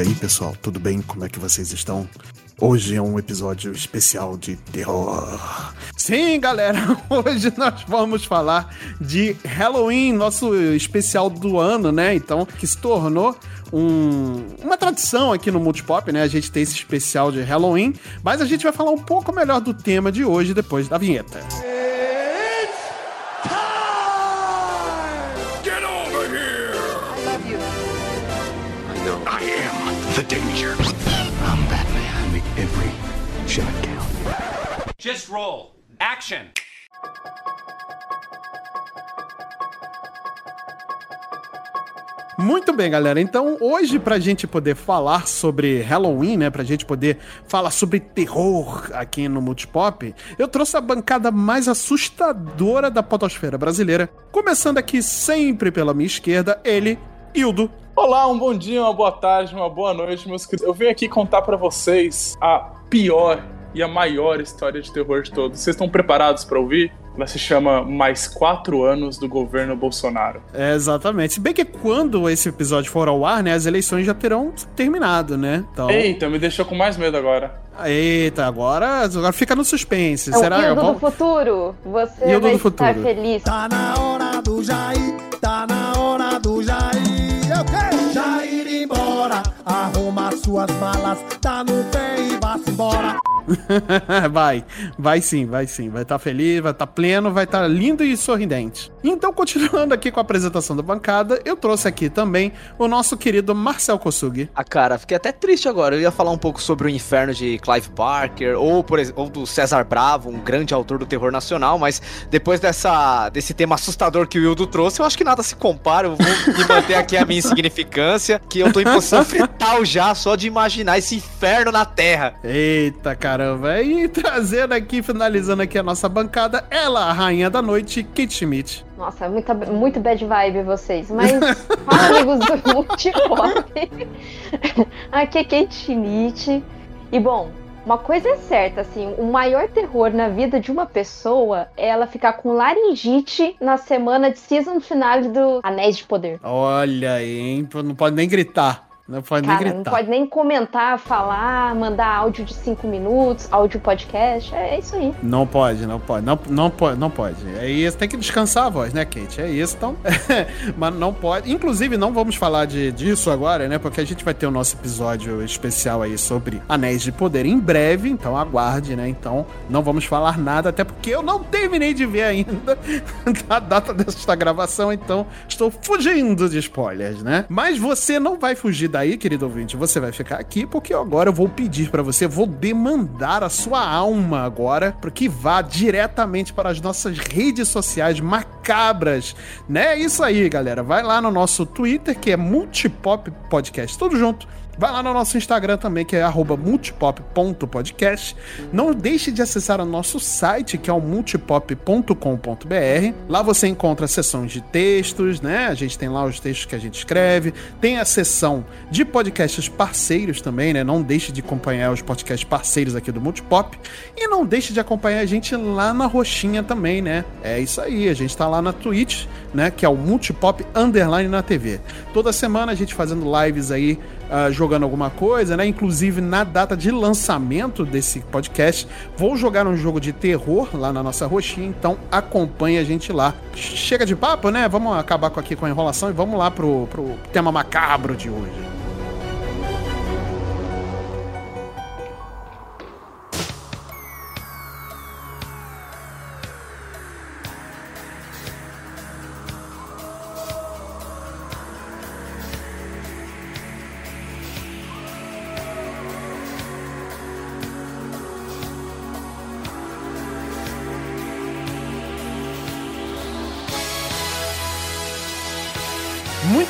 [0.00, 1.02] aí, pessoal, tudo bem?
[1.02, 2.08] Como é que vocês estão?
[2.60, 5.72] Hoje é um episódio especial de terror.
[5.96, 6.78] Sim, galera,
[7.10, 12.14] hoje nós vamos falar de Halloween, nosso especial do ano, né?
[12.14, 13.36] Então, que se tornou
[13.72, 16.22] um, uma tradição aqui no Multipop, né?
[16.22, 19.60] A gente tem esse especial de Halloween, mas a gente vai falar um pouco melhor
[19.60, 21.40] do tema de hoje depois da vinheta.
[21.40, 21.87] Get
[35.08, 35.74] Just roll.
[35.98, 36.48] Action.
[42.38, 43.18] Muito bem, galera.
[43.18, 46.50] Então, hoje, pra gente poder falar sobre Halloween, né?
[46.50, 47.16] Pra gente poder
[47.46, 54.10] falar sobre terror aqui no Multipop, eu trouxe a bancada mais assustadora da podosfera brasileira.
[54.30, 56.98] Começando aqui sempre pela minha esquerda, ele,
[57.34, 57.70] Hildo.
[57.96, 60.66] Olá, um bom dia, uma boa tarde, uma boa noite, meus queridos.
[60.68, 62.58] Eu venho aqui contar pra vocês a
[62.90, 63.42] pior
[63.78, 65.60] e a maior história de terror de todos.
[65.60, 66.92] Vocês estão preparados pra ouvir?
[67.16, 70.40] Ela se chama Mais Quatro Anos do Governo Bolsonaro.
[70.54, 71.34] É, exatamente.
[71.34, 75.36] Se bem que quando esse episódio for ao ar, né, as eleições já terão terminado,
[75.36, 75.64] né?
[75.72, 75.90] Então...
[75.90, 77.60] Eita, me deixou com mais medo agora.
[77.84, 80.30] Eita, agora, agora fica no suspense.
[80.30, 80.58] É Será?
[80.58, 81.74] o Hildo Vamos- do futuro.
[81.84, 83.02] Você vai do estar futuro.
[83.02, 83.42] feliz.
[83.42, 86.87] Tá na hora do Jair, tá na hora do Jair.
[90.18, 93.18] Arruma suas malas, tá no pé e vá-se embora.
[94.30, 94.64] vai,
[94.98, 95.88] vai sim, vai sim.
[95.88, 98.92] Vai estar feliz, vai estar pleno, vai estar lindo e sorridente.
[99.02, 103.54] Então, continuando aqui com a apresentação da bancada, eu trouxe aqui também o nosso querido
[103.54, 104.50] Marcel Kosugi.
[104.54, 105.96] Ah, cara, fiquei até triste agora.
[105.96, 109.46] Eu ia falar um pouco sobre o inferno de Clive Barker, ou, por ou do
[109.46, 114.38] César Bravo, um grande autor do terror nacional, mas depois dessa, desse tema assustador que
[114.38, 116.08] o Wildo trouxe, eu acho que nada se compara.
[116.08, 120.07] Eu vou me manter aqui a minha insignificância, que eu tô em posição fetal já,
[120.14, 122.34] só de imaginar esse inferno na Terra.
[122.42, 123.80] Eita caramba!
[123.82, 128.84] E trazendo aqui, finalizando aqui a nossa bancada, ela, a rainha da noite, Kate Schmidt.
[128.96, 131.10] Nossa, muita, muito bad vibe vocês.
[131.10, 133.90] Mas, fala, amigos do Multipop.
[135.12, 136.62] Aqui é Kate Schmidt.
[137.10, 137.50] E, bom,
[137.88, 142.06] uma coisa é certa, assim, o maior terror na vida de uma pessoa é ela
[142.06, 146.38] ficar com laringite na semana de season finale do Anéis de Poder.
[146.42, 147.68] Olha aí, hein?
[147.82, 148.87] Não pode nem gritar.
[149.08, 149.90] Não pode Cara, nem não gritar.
[149.90, 154.54] pode nem comentar, falar, mandar áudio de 5 minutos, áudio podcast.
[154.54, 155.14] É isso aí.
[155.22, 157.36] Não pode, não pode, não, não pode, não pode.
[157.58, 159.40] É isso, tem que descansar a voz, né, Kate?
[159.40, 159.96] É isso, então.
[160.76, 161.50] Mas não pode.
[161.50, 163.78] Inclusive, não vamos falar de, disso agora, né?
[163.78, 167.58] Porque a gente vai ter o nosso episódio especial aí sobre Anéis de Poder em
[167.58, 169.08] breve, então aguarde, né?
[169.08, 172.76] Então, não vamos falar nada, até porque eu não terminei de ver ainda
[173.48, 177.46] a data desta gravação, então estou fugindo de spoilers, né?
[177.48, 181.32] Mas você não vai fugir daí, querido ouvinte, você vai ficar aqui porque agora eu
[181.32, 186.70] vou pedir pra você, vou demandar a sua alma agora para que vá diretamente para
[186.70, 189.36] as nossas redes sociais macabras,
[189.68, 189.92] né?
[189.92, 190.82] É isso aí, galera.
[190.82, 194.48] Vai lá no nosso Twitter, que é Multipop Podcast, tudo junto.
[194.78, 198.36] Vai lá no nosso Instagram também, que é multipop.podcast.
[198.72, 202.14] Não deixe de acessar o nosso site, que é o multipop.com.br.
[203.28, 205.66] Lá você encontra sessões de textos, né?
[205.66, 207.52] A gente tem lá os textos que a gente escreve.
[207.80, 210.84] Tem a seção de podcasts parceiros também, né?
[210.84, 213.76] Não deixe de acompanhar os podcasts parceiros aqui do Multipop.
[214.16, 217.24] E não deixe de acompanhar a gente lá na roxinha também, né?
[217.42, 219.72] É isso aí, a gente tá lá na Twitch, né?
[219.72, 221.80] Que é o Multipop Underline na TV.
[222.14, 223.98] Toda semana a gente fazendo lives aí
[224.30, 225.66] ah, jogando alguma coisa, né?
[225.66, 231.02] Inclusive na data de lançamento desse podcast, vou jogar um jogo de terror lá na
[231.02, 233.34] nossa roxinha, então acompanhe a gente lá.
[233.54, 234.68] Chega de papo, né?
[234.68, 238.77] Vamos acabar aqui com a enrolação e vamos lá pro, pro tema macabro de hoje.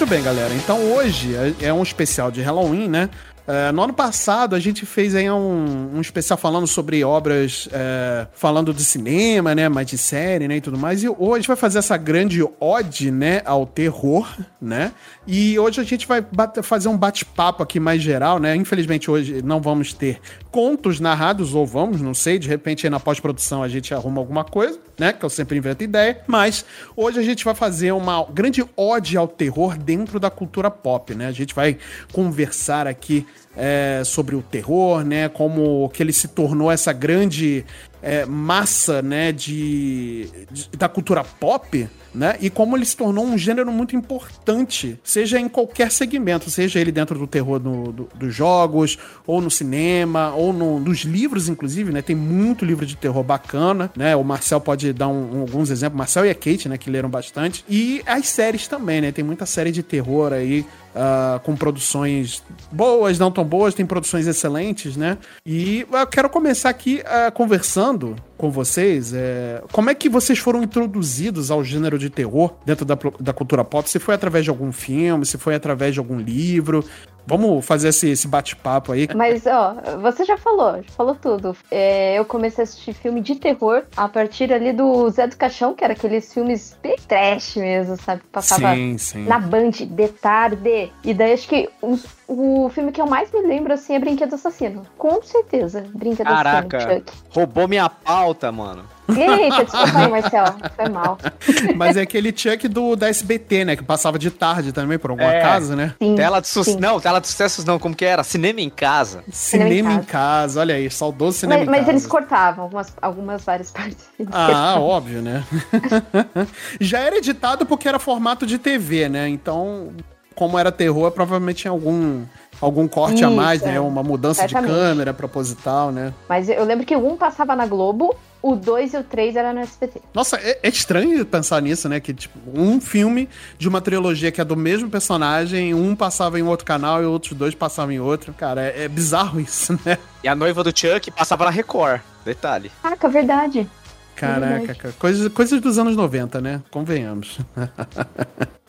[0.09, 0.55] Bem, galera.
[0.55, 3.09] Então hoje é- é um especial de Halloween, né?
[3.49, 8.27] É, no ano passado a gente fez aí um, um especial falando sobre obras, é,
[8.35, 11.03] falando de cinema, né, mais de série, né, e tudo mais.
[11.03, 14.29] E hoje vai fazer essa grande ode, né, ao terror,
[14.61, 14.93] né?
[15.27, 16.23] E hoje a gente vai
[16.62, 18.55] fazer um bate-papo aqui mais geral, né?
[18.55, 23.00] Infelizmente hoje não vamos ter contos narrados, ou vamos, não sei, de repente aí na
[23.00, 25.12] pós-produção a gente arruma alguma coisa, né?
[25.12, 26.21] Que eu sempre invento ideia.
[26.27, 31.15] Mas hoje a gente vai fazer uma grande ode ao terror dentro da cultura pop,
[31.15, 31.27] né?
[31.27, 31.79] A gente vai
[32.12, 33.27] conversar aqui
[33.59, 35.29] é, sobre o terror, né?
[35.29, 37.65] Como que ele se tornou essa grande
[38.03, 39.33] é, massa, né?
[39.33, 42.37] De, de- da cultura pop, né?
[42.41, 46.93] E como ele se tornou um gênero muito importante, seja em qualquer segmento, seja ele
[46.93, 51.93] dentro do terror do- do- dos jogos, ou no cinema, ou no- nos livros, inclusive,
[51.93, 52.03] né?
[52.03, 54.15] Tem muito livro de terror bacana, né?
[54.17, 56.79] O Marcel pode dar um- um- alguns exemplos, Marcel e a Kate, né?
[56.79, 57.65] Que leram bastante.
[57.69, 59.12] E as séries também, né?
[59.12, 60.65] Tem muita série de terror aí,
[60.95, 62.43] ah, com produções
[62.73, 65.19] boas, não tão boas, tem produções excelentes, né?
[65.47, 67.88] E eu quero começar aqui ah, conversando
[68.37, 69.12] com vocês.
[69.14, 73.64] é, como é que vocês foram introduzidos ao gênero de terror dentro da, da cultura
[73.64, 73.88] pop?
[73.88, 76.85] Se foi através de algum filme, se foi através de algum livro.
[77.26, 79.09] Vamos fazer esse, esse bate-papo aí.
[79.15, 81.56] Mas, ó, você já falou, já falou tudo.
[81.70, 85.75] É, eu comecei a assistir filme de terror a partir ali do Zé do Caixão,
[85.75, 88.23] que era aqueles filmes bem trash mesmo, sabe?
[88.32, 89.25] Passava sim, sim.
[89.26, 90.91] na Band de tarde.
[91.05, 94.35] E daí acho que o, o filme que eu mais me lembro, assim, é Brinquedo
[94.35, 94.82] Assassino.
[94.97, 96.76] Com certeza, Brinquedo Caraca.
[96.76, 97.12] Assassino, Chuck.
[97.31, 98.98] Roubou minha pauta, mano.
[99.09, 100.55] Eita, desculpa aí, Marcelo.
[100.77, 101.19] Foi mal.
[101.77, 103.77] Mas é aquele Chuck do, da SBT, né?
[103.77, 105.41] Que passava de tarde também, por alguma É.
[105.41, 105.95] casa, né?
[106.01, 106.79] Sim, Tela de sucesso.
[106.79, 108.23] Não, tela de sucessos não, como que era?
[108.23, 109.25] Cinema em casa.
[109.31, 111.91] Cinema, Cinema em em casa, olha aí, saudoso cinema Mas, em mas casa.
[111.93, 113.97] eles cortavam algumas, algumas várias partes.
[114.31, 114.83] Ah, cortavam.
[114.85, 115.45] óbvio, né?
[116.81, 119.29] Já era editado porque era formato de TV, né?
[119.29, 119.93] Então,
[120.35, 122.23] como era terror, provavelmente tinha algum,
[122.61, 123.75] algum corte a Isso, mais, né?
[123.75, 123.81] é.
[123.81, 124.77] Uma mudança de Certamente.
[124.77, 126.13] câmera proposital, né?
[126.29, 129.61] Mas eu lembro que 1 passava na Globo, o 2 e o 3 era no
[129.61, 130.01] SBT.
[130.15, 132.01] Nossa, é, é estranho pensar nisso, né?
[132.01, 133.29] Que, tipo, um filme
[133.59, 137.33] de uma trilogia que é do mesmo personagem, um passava em outro canal e outros
[137.33, 138.33] dois passavam em outro.
[138.33, 139.99] Cara, é, é bizarro isso, né?
[140.23, 142.01] E a noiva do Chuck passava na Record.
[142.25, 142.71] Detalhe.
[142.83, 143.69] Caraca, verdade.
[144.20, 144.94] Caraca, cara.
[144.99, 146.61] Coisas, coisas dos anos 90, né?
[146.70, 147.38] Convenhamos.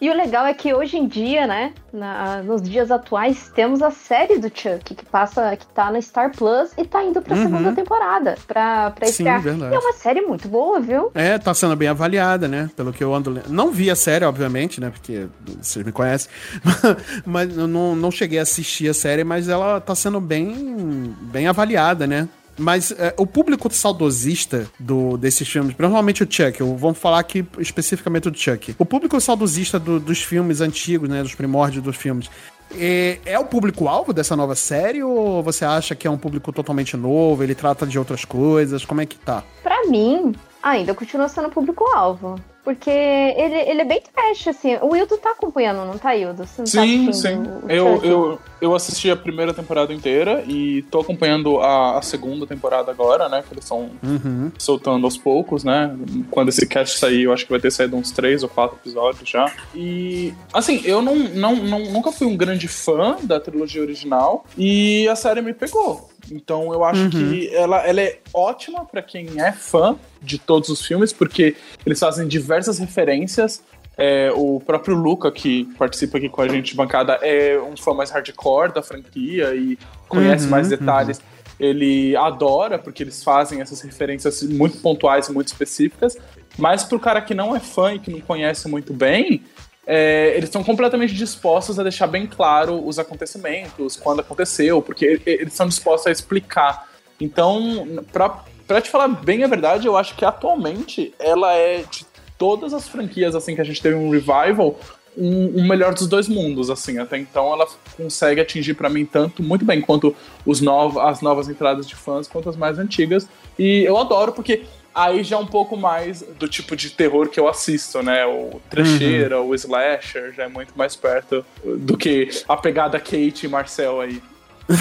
[0.01, 3.91] E o legal é que hoje em dia, né, na- nos dias atuais, temos a
[3.91, 7.43] série do Chuck, que passa, que tá na Star Plus e tá indo pra Uhum.
[7.43, 9.41] segunda temporada, pra, pra Sim, estrear.
[9.41, 9.73] verdade.
[9.73, 11.11] E é uma série muito boa, viu?
[11.13, 12.69] É, tá sendo bem avaliada, né?
[12.77, 13.41] Pelo que eu ando.
[13.49, 14.89] Não vi a série, obviamente, né?
[14.89, 15.27] Porque
[15.61, 16.31] vocês me conhecem.
[17.25, 21.47] mas eu não, não cheguei a assistir a série, mas ela tá sendo bem, bem
[21.47, 22.27] avaliada, né?
[22.59, 27.45] Mas é, o público saudosista do, desses filmes, principalmente o Chuck, eu, vamos falar aqui
[27.57, 28.75] especificamente do Chuck.
[28.77, 31.23] O público saudosista do- dos filmes antigos, né?
[31.23, 32.29] Dos primórdios dos filmes.
[32.77, 36.95] É, é o público-alvo dessa nova série ou você acha que é um público totalmente
[36.95, 37.41] novo?
[37.43, 38.85] Ele trata de outras coisas?
[38.85, 39.43] Como é que tá?
[39.63, 42.39] Pra mim, ainda continua sendo público-alvo.
[42.63, 44.75] Porque ele, ele é bem trash, assim.
[44.81, 46.45] O Wildo tá acompanhando, não tá, Wildo?
[46.45, 47.43] Você não tá Sim, sim.
[47.67, 52.91] Eu, eu, eu assisti a primeira temporada inteira e tô acompanhando a, a segunda temporada
[52.91, 53.43] agora, né?
[53.47, 54.51] Que eles estão Uhum.
[54.57, 55.95] soltando aos poucos, né?
[56.31, 59.29] Quando esse cast sair, eu acho que vai ter saído uns três ou quatro episódios
[59.29, 59.51] já.
[59.73, 65.07] E, assim, eu não, não, não, nunca fui um grande fã da trilogia original e
[65.07, 66.09] a série me pegou.
[66.31, 70.85] Então eu acho que ela, ela é ótima pra quem é fã de todos os
[70.85, 71.55] filmes, porque
[71.85, 73.63] eles fazem diversas referências
[73.99, 77.93] é, o próprio Luca, que participa aqui com a gente de bancada, é um fã
[77.93, 81.21] mais hardcore da franquia e conhece Uhum, mais detalhes.
[81.59, 86.17] Ele adora, porque eles fazem essas referências muito pontuais e muito específicas.
[86.57, 89.43] Mas pro cara que não é fã e que não conhece muito bem,
[89.85, 95.51] é, eles estão completamente dispostos a deixar bem claro os acontecimentos, quando aconteceu, porque eles
[95.51, 96.87] estão dispostos a explicar.
[97.19, 102.05] Então, pra, pra te falar bem a verdade, eu acho que atualmente ela é de
[102.39, 104.79] todas as franquias assim que a gente teve um revival,
[105.15, 106.97] um, um melhor dos dois mundos, assim.
[106.97, 110.15] Até então ela consegue atingir pra mim tanto muito bem quanto
[110.45, 113.27] os novo, as novas entradas de fãs, quanto as mais antigas.
[113.59, 114.63] E eu adoro porque
[114.95, 118.25] aí já é um pouco mais do tipo de terror que eu assisto, né?
[118.25, 123.49] O trecheira, o slasher já é muito mais perto do que a pegada Kate e
[123.49, 124.21] Marcel aí.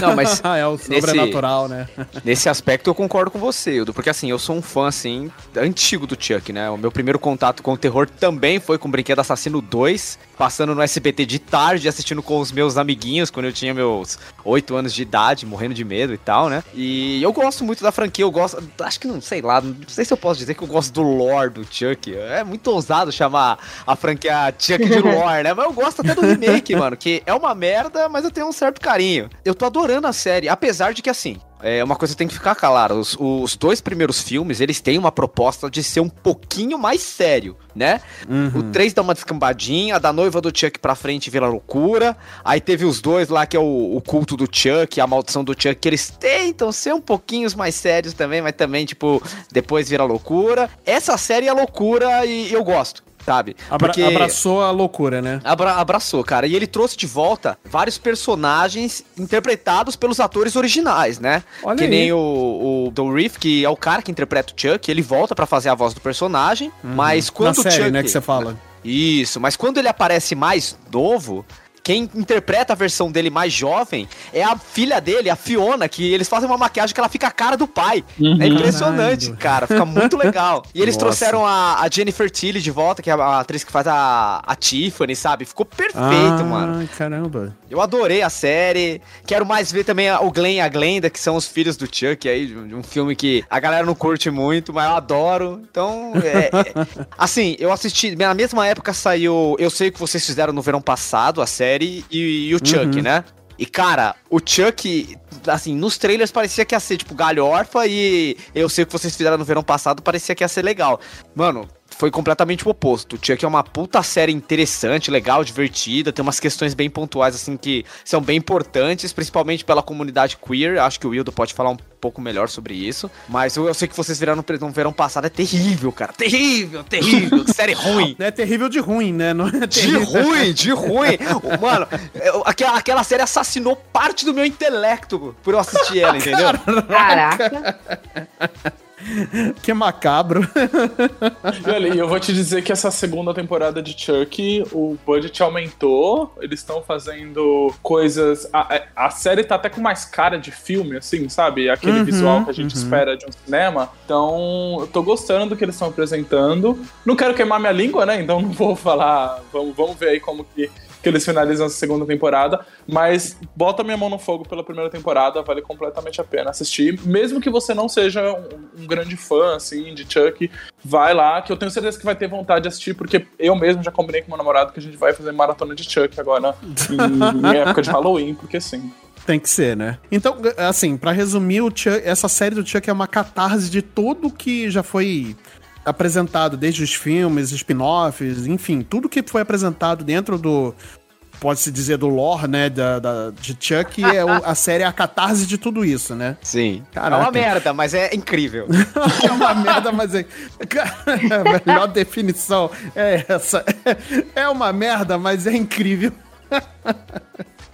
[0.00, 1.88] Não, mas Ah, é o nesse- sobrenatural, né?
[2.24, 6.06] Nesse aspecto eu concordo com você, Ildo, porque assim, eu sou um fã, assim, antigo
[6.06, 6.68] do Chuck, né?
[6.70, 10.74] O meu primeiro contato com o terror também foi com o Brinquedo Assassino 2, passando
[10.74, 14.94] no SBT de tarde, assistindo com os meus amiguinhos, quando eu tinha meus 8 anos
[14.94, 16.62] de idade, morrendo de medo e tal, né?
[16.72, 20.04] E eu gosto muito da franquia, eu gosto, acho que não sei lá, não sei
[20.04, 22.14] se eu posso dizer que eu gosto do lore do Chuck.
[22.14, 25.52] É muito ousado chamar a franquia Chuck de lore, né?
[25.52, 28.52] Mas eu gosto até do remake, mano, que é uma merda, mas eu tenho um
[28.52, 29.28] certo carinho.
[29.44, 32.34] Eu tô adorando a série, apesar de que assim, é uma coisa que tem que
[32.34, 32.94] ficar clara.
[32.94, 37.56] Os, os dois primeiros filmes, eles têm uma proposta de ser um pouquinho mais sério,
[37.74, 38.00] né?
[38.54, 42.16] O 3 dá uma descambadinha, da noiva do Chuck pra frente vira loucura.
[42.44, 45.52] Aí teve os dois lá, que é o, o culto do Chuck, a maldição do
[45.52, 50.04] Chuck, que eles tentam ser um pouquinho mais sérios também, mas também, tipo, depois vira
[50.04, 50.68] loucura.
[50.84, 53.07] Essa série é loucura e eu gosto.
[53.24, 53.56] Sabe?
[53.70, 55.40] Abra- Abraçou a loucura, né?
[55.44, 56.46] Abra- abraçou, cara.
[56.46, 61.42] E ele trouxe de volta vários personagens interpretados pelos atores originais, né?
[61.62, 61.90] Olha que aí.
[61.90, 65.34] nem o, o Don Reef, que é o cara que interpreta o Chuck, ele volta
[65.34, 67.90] pra fazer a voz do personagem, mas quando Na o série, Chuck...
[67.90, 68.56] né, que você fala.
[68.84, 71.44] Isso, mas quando ele aparece mais novo,
[71.82, 76.28] quem interpreta a versão dele mais jovem é a filha dele, a Fiona, que eles
[76.28, 78.04] fazem uma maquiagem que ela fica a cara do pai.
[78.40, 79.38] É impressionante, Caralho.
[79.38, 79.66] cara.
[79.66, 80.64] Fica muito legal.
[80.74, 81.06] E eles Nossa.
[81.06, 84.54] trouxeram a, a Jennifer Tilly de volta, que é a atriz que faz a, a
[84.56, 85.44] Tiffany, sabe?
[85.44, 85.96] Ficou perfeito,
[86.40, 86.88] ah, mano.
[86.96, 87.56] caramba.
[87.70, 89.00] Eu adorei a série.
[89.26, 92.28] Quero mais ver também o Glenn e a Glenda, que são os filhos do Chuck
[92.28, 95.62] aí, de um filme que a galera não curte muito, mas eu adoro.
[95.70, 100.24] Então, é, é- assim, eu assisti, na mesma época saiu Eu Sei O Que Vocês
[100.24, 101.67] Fizeram no verão passado, a série,
[102.10, 103.24] e, e o Chuck, né?
[103.58, 108.68] E, cara, o Chuck, assim, nos trailers parecia que ia ser, tipo, galhofa e eu
[108.68, 111.00] sei o que vocês fizeram no verão passado, parecia que ia ser legal.
[111.34, 113.16] Mano, foi completamente o oposto.
[113.16, 117.56] O Chuck é uma puta série interessante, legal, divertida, tem umas questões bem pontuais, assim,
[117.56, 120.78] que são bem importantes, principalmente pela comunidade queer.
[120.78, 123.10] Acho que o Wildo pode falar um pouco melhor sobre isso.
[123.28, 126.12] Mas eu, eu sei que vocês viraram no, verão passado, é terrível, cara.
[126.12, 127.44] Terrível, terrível.
[127.52, 128.14] série ruim.
[128.28, 129.34] É terrível de ruim, né?
[129.34, 131.18] Não é De ruim, de ruim.
[131.60, 136.48] Mano, eu- aquela, aquela série assassinou parte do meu intelecto por eu assistir ela, entendeu?
[136.88, 137.78] Caraca.
[139.62, 140.40] Que macabro.
[141.66, 146.34] E olha, eu vou te dizer que essa segunda temporada de Chuck, o budget aumentou,
[146.40, 148.48] eles estão fazendo coisas.
[148.52, 151.70] A, a- a série tá até com mais cara de filme, assim, sabe?
[151.70, 152.82] Aquele Uhum, visual que a gente uhum.
[152.82, 153.90] espera de um cinema.
[154.04, 156.78] Então, eu tô gostando do que eles estão apresentando.
[157.04, 158.20] Não quero queimar minha língua, né?
[158.20, 159.40] Então não vou falar.
[159.52, 160.70] Vamos, vamos ver aí como que.
[161.08, 165.40] Que eles finalizam essa segunda temporada, mas bota minha mão no fogo pela primeira temporada,
[165.40, 167.00] vale completamente a pena assistir.
[167.02, 170.50] Mesmo que você não seja um, um grande fã, assim, de Chuck,
[170.84, 173.82] vai lá, que eu tenho certeza que vai ter vontade de assistir, porque eu mesmo
[173.82, 176.54] já combinei com meu namorado que a gente vai fazer maratona de Chuck agora
[176.90, 178.92] em, em época de Halloween, porque sim.
[179.24, 179.98] Tem que ser, né?
[180.12, 184.70] Então, assim, pra resumir, Chuck- essa série do Chuck é uma catarse de tudo que
[184.70, 185.34] já foi
[185.88, 190.74] apresentado, desde os filmes, spin-offs, enfim, tudo que foi apresentado dentro do.
[191.40, 192.68] Pode-se dizer do lore, né?
[192.68, 196.36] Da, da- de Chuck, é o- a série é a catarse de tudo isso, né?
[196.42, 196.82] Sim.
[196.92, 197.14] Caraca.
[197.14, 198.66] É uma merda, mas é incrível.
[199.24, 200.24] É uma merda, mas é.
[200.68, 203.64] Cara, a melhor definição é essa.
[204.34, 206.12] É uma merda, mas é incrível.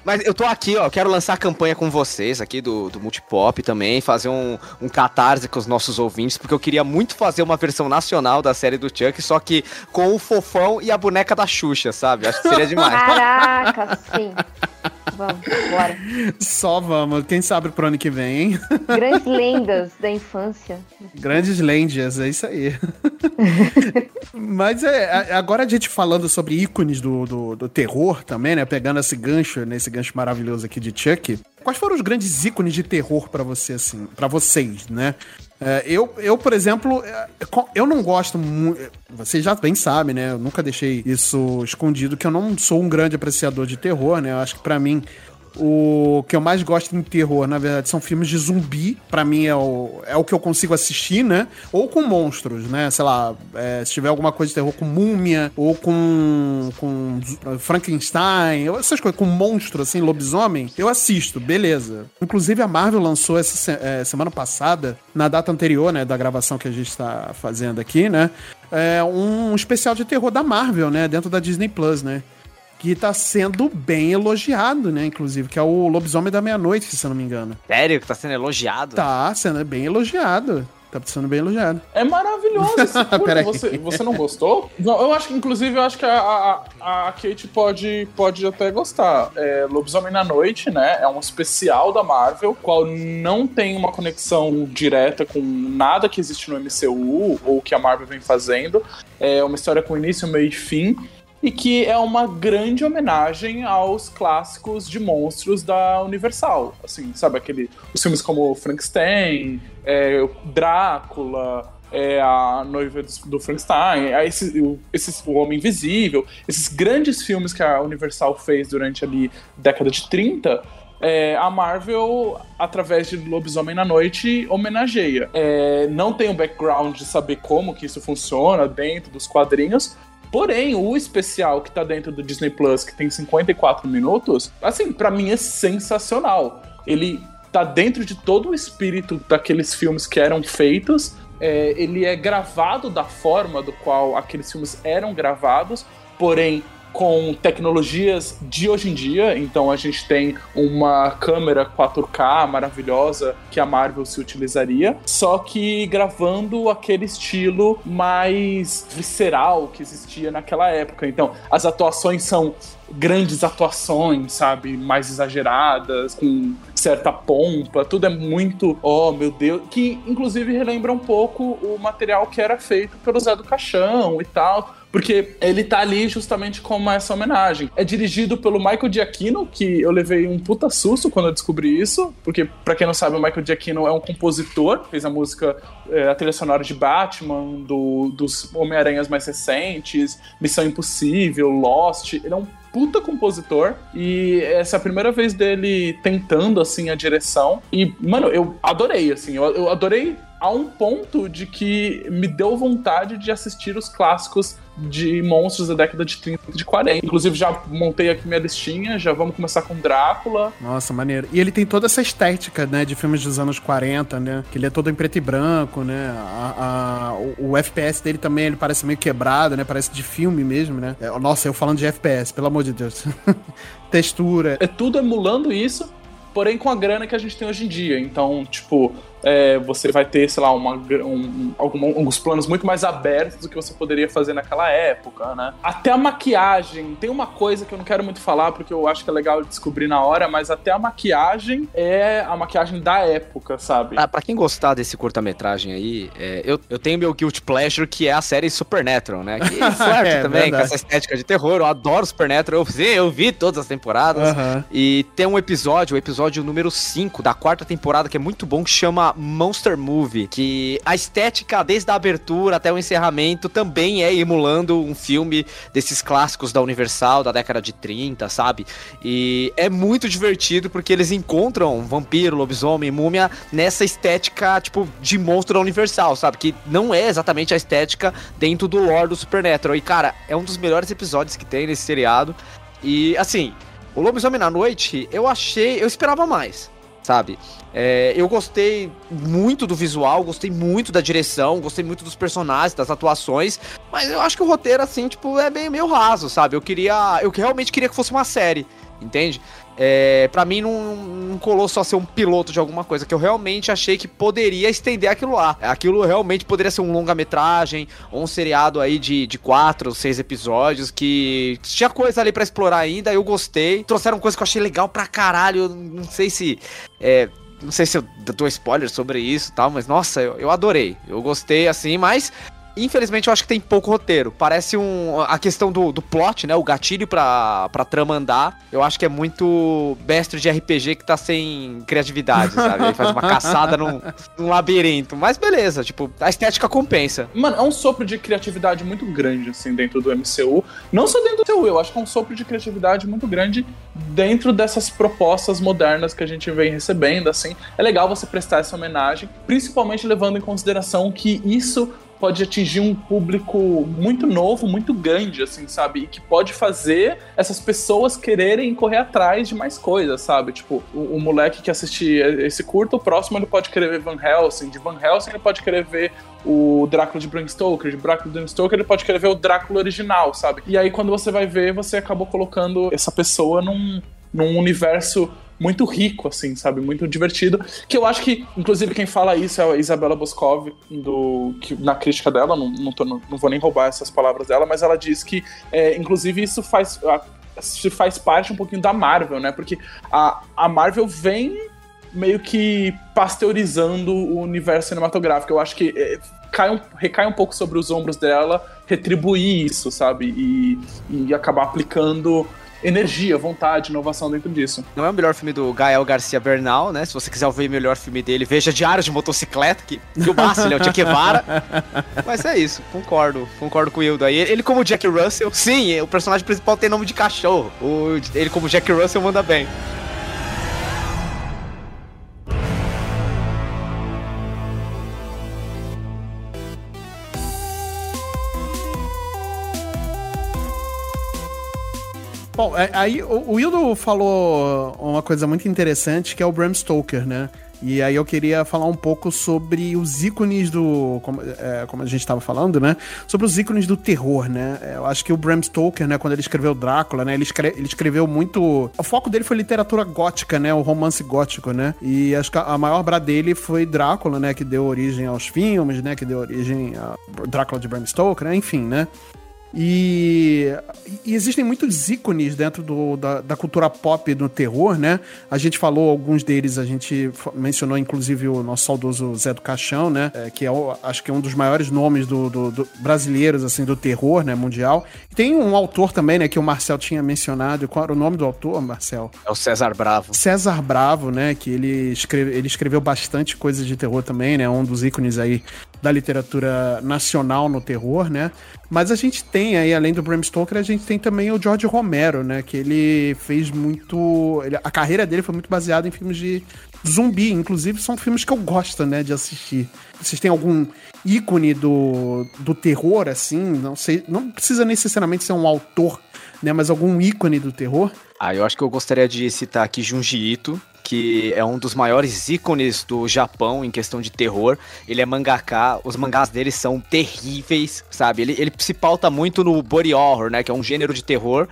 [0.05, 3.63] Mas eu tô aqui, ó, quero lançar a campanha com vocês aqui do, do Multipop
[3.63, 7.57] também, fazer um, um catarse com os nossos ouvintes, porque eu queria muito fazer uma
[7.57, 11.47] versão nacional da série do Chuck, só que com o fofão e a boneca da
[11.47, 12.27] Xuxa, sabe?
[12.27, 12.93] Acho que seria demais.
[12.93, 14.35] Caraca, sim.
[15.17, 15.41] Vamos,
[15.71, 15.97] bora.
[16.41, 17.25] Só vamos.
[17.27, 18.61] Quem sabe pro ano que vem, hein?
[18.87, 20.79] Grandes lendas da infância.
[21.15, 22.77] Grandes lendas, é isso aí.
[24.33, 28.65] Mas é, agora a gente falando sobre ícones do, do, do terror também, né?
[28.65, 31.39] Pegando esse gancho, nesse gancho maravilhoso aqui de Chuck.
[31.63, 35.15] Quais foram os grandes ícones de terror pra você, assim, para vocês, né?
[35.67, 37.27] É, eu, eu, por exemplo, é,
[37.75, 38.79] eu não gosto muito.
[39.09, 40.33] Vocês já bem sabem, né?
[40.33, 44.33] Eu nunca deixei isso escondido, que eu não sou um grande apreciador de terror, né?
[44.33, 45.03] Eu acho que pra mim
[45.57, 48.99] o que eu mais gosto em terror, na verdade, são filmes de zumbi.
[49.09, 51.47] Pra mim é o, é o que eu consigo assistir, né?
[51.73, 52.91] Ou com monstros, né?
[52.91, 57.21] Sei lá, é, se tiver alguma coisa de terror com múmia, ou com, com
[57.59, 62.07] Frankenstein, essas coisas, com monstro, assim, lobisomem, eu assisto, beleza.
[62.21, 66.69] Inclusive a Marvel lançou essa é, semana passada, na data anterior, né, da gravação que
[66.69, 68.31] a gente tá fazendo aqui, né?
[68.73, 71.07] É um especial de terror da Marvel, né?
[71.07, 72.23] Dentro da Disney Plus, né?
[72.79, 75.07] Que tá sendo bem elogiado, né?
[75.07, 77.57] Inclusive, que é o Lobisomem da Meia-Noite, se eu não me engano.
[77.67, 78.97] Sério, que tá sendo elogiado?
[78.97, 80.67] Tá sendo bem elogiado.
[80.95, 81.81] Tá sendo bem elogiado.
[81.93, 83.19] É maravilhoso esse curta.
[83.19, 83.43] Peraí.
[83.43, 84.71] você, você não gostou?
[84.79, 88.71] Não, eu acho que, inclusive, eu acho que a, a, a Kate pode, pode até
[88.71, 89.33] gostar.
[89.35, 90.99] É, Lobisomem na Noite, né?
[91.01, 96.49] É um especial da Marvel, qual não tem uma conexão direta com nada que existe
[96.49, 98.81] no MCU ou que a Marvel vem fazendo.
[99.19, 100.97] É uma história com início, meio e fim.
[101.45, 106.75] E que é uma grande homenagem aos clássicos de monstros da Universal.
[106.83, 114.07] Assim, sabe, aquele, os filmes como Frankenstein, é, Drácula, é, a noiva do, do Frankenstein,
[114.07, 119.05] é esse, o, esse, o Homem Invisível, esses grandes filmes que a Universal fez durante
[119.05, 120.63] ali década de 30,
[120.99, 125.29] é, a Marvel, através de Lobisomem na Noite, homenageia.
[125.35, 129.95] É, não tem o background de saber como que isso funciona dentro dos quadrinhos,
[130.31, 135.11] Porém, o especial que tá dentro do Disney Plus, que tem 54 minutos, assim, para
[135.11, 136.63] mim é sensacional.
[136.87, 137.21] Ele
[137.53, 141.15] tá dentro de todo o espírito daqueles filmes que eram feitos.
[141.41, 145.87] É, ele é gravado da forma do qual aqueles filmes eram gravados,
[146.19, 146.63] porém
[146.95, 149.37] com tecnologias de hoje em dia.
[149.37, 155.87] Então a gente tem uma câmera 4K maravilhosa que a Marvel se utilizaria, só que
[155.89, 161.07] gravando aquele estilo mais visceral que existia naquela época.
[161.07, 162.55] Então as atuações são
[162.91, 164.77] grandes atuações, sabe?
[164.77, 170.99] Mais exageradas, com certa pompa, tudo é muito, oh meu Deus, que inclusive relembra um
[170.99, 175.81] pouco o material que era feito pelo Zé do Caixão e tal porque ele tá
[175.81, 177.69] ali justamente como essa homenagem.
[177.75, 182.15] É dirigido pelo Michael Giacchino, que eu levei um puta susto quando eu descobri isso,
[182.23, 185.61] porque para quem não sabe, o Michael Giacchino é um compositor, fez a música,
[185.91, 192.33] é, a trilha sonora de Batman, do, dos Homem-Aranhas mais recentes, Missão Impossível, Lost, ele
[192.33, 197.63] é um puta compositor e essa é a primeira vez dele tentando assim a direção
[197.73, 202.57] e mano eu adorei assim eu, eu adorei a um ponto de que me deu
[202.57, 207.07] vontade de assistir os clássicos de monstros da década de 30 e de 40.
[207.07, 210.53] Inclusive, já montei aqui minha listinha, já vamos começar com Drácula.
[210.61, 211.29] Nossa, maneiro.
[211.33, 214.45] E ele tem toda essa estética, né, de filmes dos anos 40, né?
[214.51, 216.13] Que ele é todo em preto e branco, né?
[216.17, 219.65] A, a, o, o, FPS dele também, ele parece meio quebrado, né?
[219.65, 220.97] Parece de filme mesmo, né?
[221.01, 223.05] É, nossa, eu falando de FPS, pelo amor de Deus.
[223.91, 224.57] Textura.
[224.61, 225.89] É tudo emulando isso,
[226.33, 227.99] porém com a grana que a gente tem hoje em dia.
[227.99, 232.85] Então, tipo, é, você vai ter, sei lá, uma, um, algum, alguns planos muito mais
[232.85, 235.55] abertos do que você poderia fazer naquela época, né?
[235.63, 239.03] Até a maquiagem, tem uma coisa que eu não quero muito falar porque eu acho
[239.03, 243.59] que é legal descobrir na hora, mas até a maquiagem é a maquiagem da época,
[243.59, 243.97] sabe?
[243.99, 248.07] Ah, pra quem gostar desse curta-metragem aí, é, eu, eu tenho meu guilt pleasure que
[248.09, 249.41] é a série Supernatural, né?
[249.41, 250.51] Que é, também verdade.
[250.51, 251.57] com essa estética de terror.
[251.57, 254.37] Eu adoro Supernatural, eu, sim, eu vi todas as temporadas.
[254.37, 254.65] Uhum.
[254.71, 258.63] E tem um episódio, o episódio número 5 da quarta temporada, que é muito bom,
[258.63, 264.15] que chama Monster Movie, que a estética, desde a abertura até o encerramento, também é
[264.15, 268.67] emulando um filme desses clássicos da Universal, da década de 30, sabe?
[269.03, 275.55] E é muito divertido porque eles encontram vampiro, lobisomem, múmia nessa estética, tipo, de monstro
[275.55, 276.39] da Universal, sabe?
[276.39, 279.77] Que não é exatamente a estética dentro do lore do Supernatural.
[279.77, 282.35] E, cara, é um dos melhores episódios que tem nesse seriado.
[282.83, 283.55] E, assim,
[283.95, 285.83] o Lobisomem na Noite, eu achei.
[285.83, 286.74] Eu esperava mais
[287.05, 287.39] sabe?
[287.73, 292.91] É, eu gostei muito do visual, gostei muito da direção, gostei muito dos personagens, das
[292.91, 293.61] atuações,
[293.93, 296.57] mas eu acho que o roteiro, assim, tipo, é meio, meio raso, sabe?
[296.57, 297.21] Eu queria.
[297.23, 298.67] Eu realmente queria que fosse uma série,
[299.01, 299.41] entende?
[299.77, 303.19] É, para mim não, não colou só ser um piloto de alguma coisa, que eu
[303.19, 305.57] realmente achei que poderia estender aquilo lá.
[305.61, 310.91] Aquilo realmente poderia ser um longa-metragem, ou um seriado aí de, de quatro seis episódios,
[310.91, 313.83] que tinha coisa ali para explorar ainda, eu gostei.
[313.85, 316.59] Trouxeram coisa que eu achei legal pra caralho, não sei se...
[317.01, 317.29] É,
[317.63, 318.05] não sei se eu
[318.37, 320.97] dou spoiler sobre isso e tal, mas nossa, eu, eu adorei.
[321.09, 322.31] Eu gostei assim, mas
[322.77, 324.33] Infelizmente, eu acho que tem pouco roteiro.
[324.33, 325.21] Parece um.
[325.21, 326.55] A questão do, do plot, né?
[326.55, 328.61] O gatilho pra, pra trama andar.
[328.73, 332.85] Eu acho que é muito mestre de RPG que tá sem criatividade, sabe?
[332.85, 334.01] Ele faz uma caçada num,
[334.39, 335.17] num labirinto.
[335.17, 337.29] Mas beleza, tipo, a estética compensa.
[337.35, 340.65] Mano, é um sopro de criatividade muito grande, assim, dentro do MCU.
[340.93, 343.65] Não só dentro do MCU, eu acho que é um sopro de criatividade muito grande
[343.95, 347.57] dentro dessas propostas modernas que a gente vem recebendo, assim.
[347.79, 352.95] É legal você prestar essa homenagem, principalmente levando em consideração que isso pode atingir um
[352.95, 356.01] público muito novo, muito grande, assim, sabe?
[356.01, 360.53] E que pode fazer essas pessoas quererem correr atrás de mais coisas, sabe?
[360.53, 364.19] Tipo, o, o moleque que assistir esse curto, o próximo ele pode querer ver Van
[364.21, 366.13] Helsing, de Van Helsing ele pode querer ver
[366.45, 369.35] o Drácula de Bram Stoker, de Drácula de Bram Stoker ele pode querer ver o
[369.35, 370.63] Drácula original, sabe?
[370.67, 374.01] E aí quando você vai ver, você acabou colocando essa pessoa num,
[374.33, 376.81] num universo muito rico, assim, sabe?
[376.81, 377.65] Muito divertido.
[377.89, 381.95] Que eu acho que, inclusive, quem fala isso é a Isabela Boscov, do, que, na
[381.95, 384.97] crítica dela, não, não, tô, não, não, vou nem roubar essas palavras dela, mas ela
[384.97, 387.01] diz que, é, inclusive, isso faz.
[387.61, 389.53] se faz parte um pouquinho da Marvel, né?
[389.53, 389.79] Porque
[390.11, 391.69] a, a Marvel vem
[392.13, 395.53] meio que pasteurizando o universo cinematográfico.
[395.53, 396.19] Eu acho que é,
[396.51, 400.27] cai um, recai um pouco sobre os ombros dela retribuir isso, sabe?
[400.27, 400.79] E,
[401.11, 402.47] e acabar aplicando
[402.85, 404.85] energia, vontade, inovação dentro disso.
[404.95, 407.05] Não é o melhor filme do Gael Garcia Bernal, né?
[407.05, 410.35] Se você quiser ver o melhor filme dele, veja Diário de Motocicleta, que, que o
[410.35, 410.93] Bassi, ele é o Che.
[412.25, 414.37] Mas é isso, concordo, concordo com o Hildo aí.
[414.37, 417.73] Ele como Jack Russell, sim, o personagem principal tem nome de cachorro.
[417.81, 419.67] O, ele como Jack Russell manda bem.
[432.57, 437.27] Bom, é, aí o Wildo falou uma coisa muito interessante que é o Bram Stoker,
[437.27, 437.51] né?
[437.83, 441.21] E aí eu queria falar um pouco sobre os ícones do.
[441.23, 442.97] Como, é, como a gente estava falando, né?
[443.27, 444.79] Sobre os ícones do terror, né?
[444.81, 447.35] É, Eu acho que o Bram Stoker, né, quando ele escreveu Drácula, né?
[447.35, 447.45] Ele,
[447.77, 448.91] ele escreveu muito.
[448.97, 450.73] O foco dele foi literatura gótica, né?
[450.73, 451.95] O romance gótico, né?
[452.01, 454.55] E acho que a a maior obra dele foi Drácula, né?
[454.55, 456.17] Que deu origem aos filmes, né?
[456.17, 458.57] Que deu origem a Drácula de Bram Stoker, né?
[458.57, 459.07] Enfim, né?
[459.77, 460.69] E,
[461.25, 465.19] e existem muitos ícones dentro do- da, da cultura pop no terror, né?
[465.51, 470.09] A gente falou alguns deles, a gente mencionou inclusive o nosso saudoso Zé do Caixão,
[470.11, 470.31] né?
[470.33, 470.71] É, que é,
[471.03, 474.55] acho que é um dos maiores nomes do, do- do- brasileiros, assim, do terror, né?
[474.55, 475.05] Mundial.
[475.31, 476.47] E tem um autor também, né?
[476.47, 477.89] Que o Marcel tinha mencionado.
[477.89, 479.31] Qual era o nome do autor, Marcel?
[479.45, 480.33] É o César Bravo.
[480.35, 481.55] César Bravo, né?
[481.55, 484.69] Que ele, escreve, ele escreveu bastante coisa de terror também, né?
[484.69, 485.63] Um dos ícones aí
[486.05, 488.53] da literatura nacional no terror, né?
[488.91, 491.87] Mas a gente tem aí, além do Bram Stoker, a gente tem também o George
[491.87, 492.61] Romero, né?
[492.63, 494.63] Que ele fez muito.
[494.67, 496.63] ele- a carreira dele foi muito baseada em filmes de
[497.09, 497.51] zumbi.
[497.51, 499.23] Inclusive, são filmes que eu gosto, né?
[499.23, 499.89] De assistir.
[500.21, 500.85] Vocês têm algum
[501.25, 503.59] ícone do, do terror, assim?
[503.59, 504.23] Não sei.
[504.29, 506.21] Não precisa necessariamente ser um autor,
[506.63, 506.71] né?
[506.75, 508.11] Mas algum ícone do terror?
[508.39, 511.95] Ah, eu acho que eu gostaria de citar aqui Junji Ito, que é um dos
[511.95, 514.79] maiores ícones do Japão em questão de terror.
[515.07, 518.43] Ele é mangaka, os mangás dele são terríveis, sabe?
[518.43, 520.63] Ele, ele se pauta muito no body horror, né?
[520.63, 521.69] Que é um gênero de terror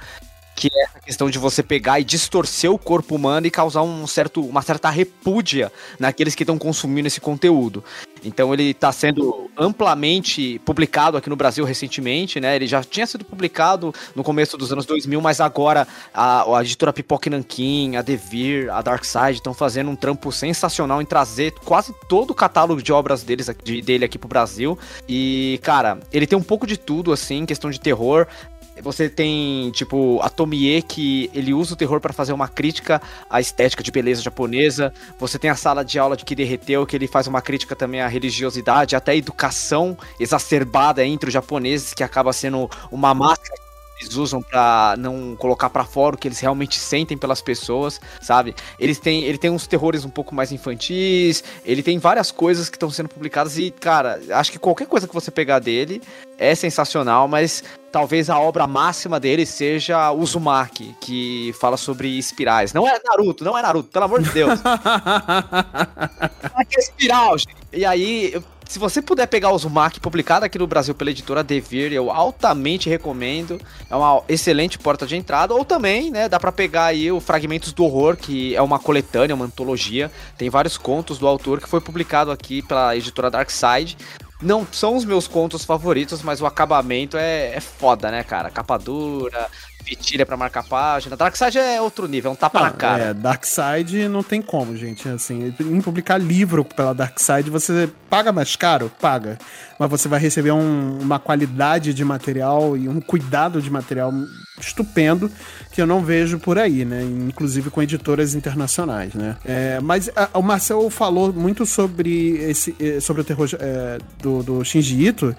[0.55, 4.07] que é a questão de você pegar e distorcer o corpo humano e causar um
[4.07, 7.83] certo, uma certa repúdia naqueles que estão consumindo esse conteúdo.
[8.25, 12.55] Então ele está sendo amplamente publicado aqui no Brasil recentemente, né?
[12.55, 16.93] Ele já tinha sido publicado no começo dos anos 2000, mas agora a, a editora
[16.93, 21.93] Pipoca e Nankin, a Devir, a Darkside estão fazendo um trampo sensacional em trazer quase
[22.09, 24.79] todo o catálogo de obras deles, de- dele aqui pro Brasil.
[25.09, 28.29] E, cara, ele tem um pouco de tudo, assim, questão de terror.
[28.81, 33.41] Você tem, tipo, a Tomie, que ele usa o terror para fazer uma crítica à
[33.41, 34.93] estética de beleza japonesa.
[35.19, 38.01] Você tem a sala de aula de que derreteu, que ele faz uma crítica também
[38.01, 43.72] à religiosidade, até à educação exacerbada entre os japoneses, que acaba sendo uma máscara
[44.03, 48.55] eles usam pra não colocar pra fora o que eles realmente sentem pelas pessoas, sabe?
[48.79, 52.77] Eles têm, ele tem uns terrores um pouco mais infantis, ele tem várias coisas que
[52.77, 56.03] estão sendo publicadas e, cara, acho que qualquer coisa que você pegar dele
[56.39, 57.63] é sensacional, mas
[57.93, 62.73] talvez a obra máxima dele seja Uzumaki, que fala sobre espirais.
[62.73, 64.61] Não é Naruto, não é Naruto, pelo amor de Deus.
[66.59, 67.55] É espiral, gente.
[67.73, 71.93] E aí, se você puder pegar o Uzumaki publicado aqui no Brasil pela editora Devir,
[71.93, 73.61] eu altamente recomendo.
[73.91, 75.55] É uma excelente porta de entrada.
[75.55, 79.35] Ou também, né, dá pra pegar aí o Fragmentos do Horror, que é uma coletânea,
[79.35, 80.11] uma antologia.
[80.39, 83.97] Tem vários contos do autor que foi publicado aqui pela editora Darkside.
[84.41, 88.51] Não são os meus contos favoritos, mas o acabamento é, é foda, né, cara?
[88.51, 89.49] Capa dura,
[89.85, 91.17] vitilha pra marcar página.
[91.17, 93.03] Darkside é outro nível, é um tapa na cara.
[93.05, 95.09] É, Darkseid não tem como, gente.
[95.09, 98.91] Assim, em publicar livro pela Darkseid, você paga mais caro?
[99.01, 99.39] Paga.
[99.79, 104.13] Mas você vai receber um- uma qualidade de material e um cuidado de material
[104.61, 105.31] estupendo
[105.73, 107.03] que eu não vejo por aí, né?
[107.03, 109.37] Inclusive com editoras internacionais, né?
[109.45, 114.43] É, mas a- o Marcel falou muito sobre, esse, eh, sobre o terror eh, do,
[114.43, 115.35] do Shinji Ito.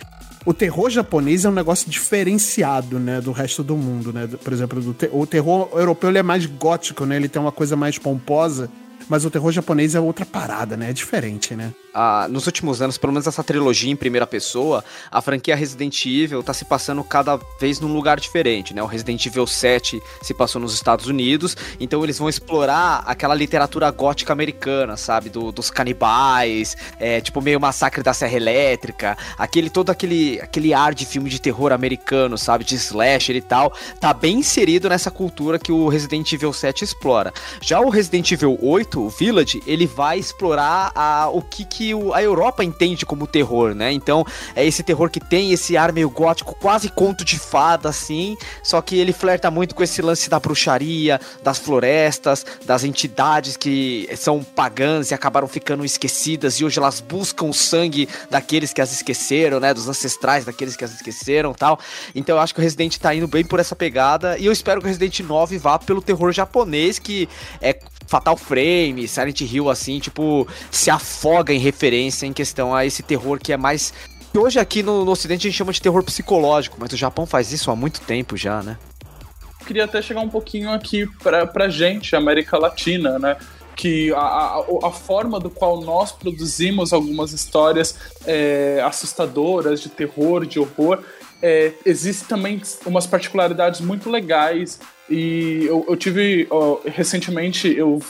[0.46, 4.28] O terror japonês é um negócio diferenciado, né, do resto do mundo, né?
[4.44, 7.16] Por exemplo, te- o terror europeu ele é mais gótico, né?
[7.16, 8.70] Ele tem uma coisa mais pomposa,
[9.10, 10.90] mas o terror japonês é outra parada, né?
[10.90, 11.74] É diferente, né?
[11.94, 16.42] ah, nos últimos anos, pelo menos essa trilogia em primeira pessoa, a franquia Resident Evil
[16.42, 18.82] tá se passando cada vez num lugar diferente, né?
[18.82, 23.90] O Resident Evil 7 se passou nos Estados Unidos, então eles vão explorar aquela literatura
[23.92, 25.30] gótica americana, sabe?
[25.30, 30.96] Do- dos canibais, é, tipo meio massacre da Serra Elétrica, aquele todo aquele, aquele ar
[30.96, 32.64] de filme de terror americano, sabe?
[32.64, 37.32] De slasher e tal, tá bem inserido nessa cultura que o Resident Evil 7 explora.
[37.62, 41.94] Já o Resident Evil 8 8, o Village, ele vai explorar a, o que, que
[41.94, 43.92] o, a Europa entende como terror, né?
[43.92, 44.26] Então,
[44.56, 48.82] é esse terror que tem esse ar meio gótico, quase conto de fada, assim, só
[48.82, 54.44] que ele flerta muito com esse lance da bruxaria, das florestas, das entidades que são
[54.44, 59.60] pagãs e acabaram ficando esquecidas e hoje elas buscam o sangue daqueles que as esqueceram,
[59.60, 59.74] né?
[59.74, 61.80] Dos ancestrais daqueles que as esqueceram tal.
[62.14, 64.80] Então eu acho que o Resident tá indo bem por essa pegada e eu espero
[64.82, 67.28] que o Resident 9 vá pelo terror japonês, que
[67.62, 67.74] é
[68.14, 73.40] Fatal Frame, Silent Hill, assim, tipo, se afoga em referência em questão a esse terror
[73.40, 73.92] que é mais.
[74.32, 77.26] que hoje aqui no, no Ocidente a gente chama de terror psicológico, mas o Japão
[77.26, 78.78] faz isso há muito tempo já, né?
[79.66, 83.38] queria até chegar um pouquinho aqui pra, pra gente, América Latina, né?
[83.76, 87.96] Que a, a, a forma do qual nós produzimos algumas histórias
[88.28, 91.02] é, assustadoras, de terror, de horror,
[91.42, 94.80] é, existe também umas particularidades muito legais.
[95.10, 98.02] E eu, eu tive, ó, recentemente, eu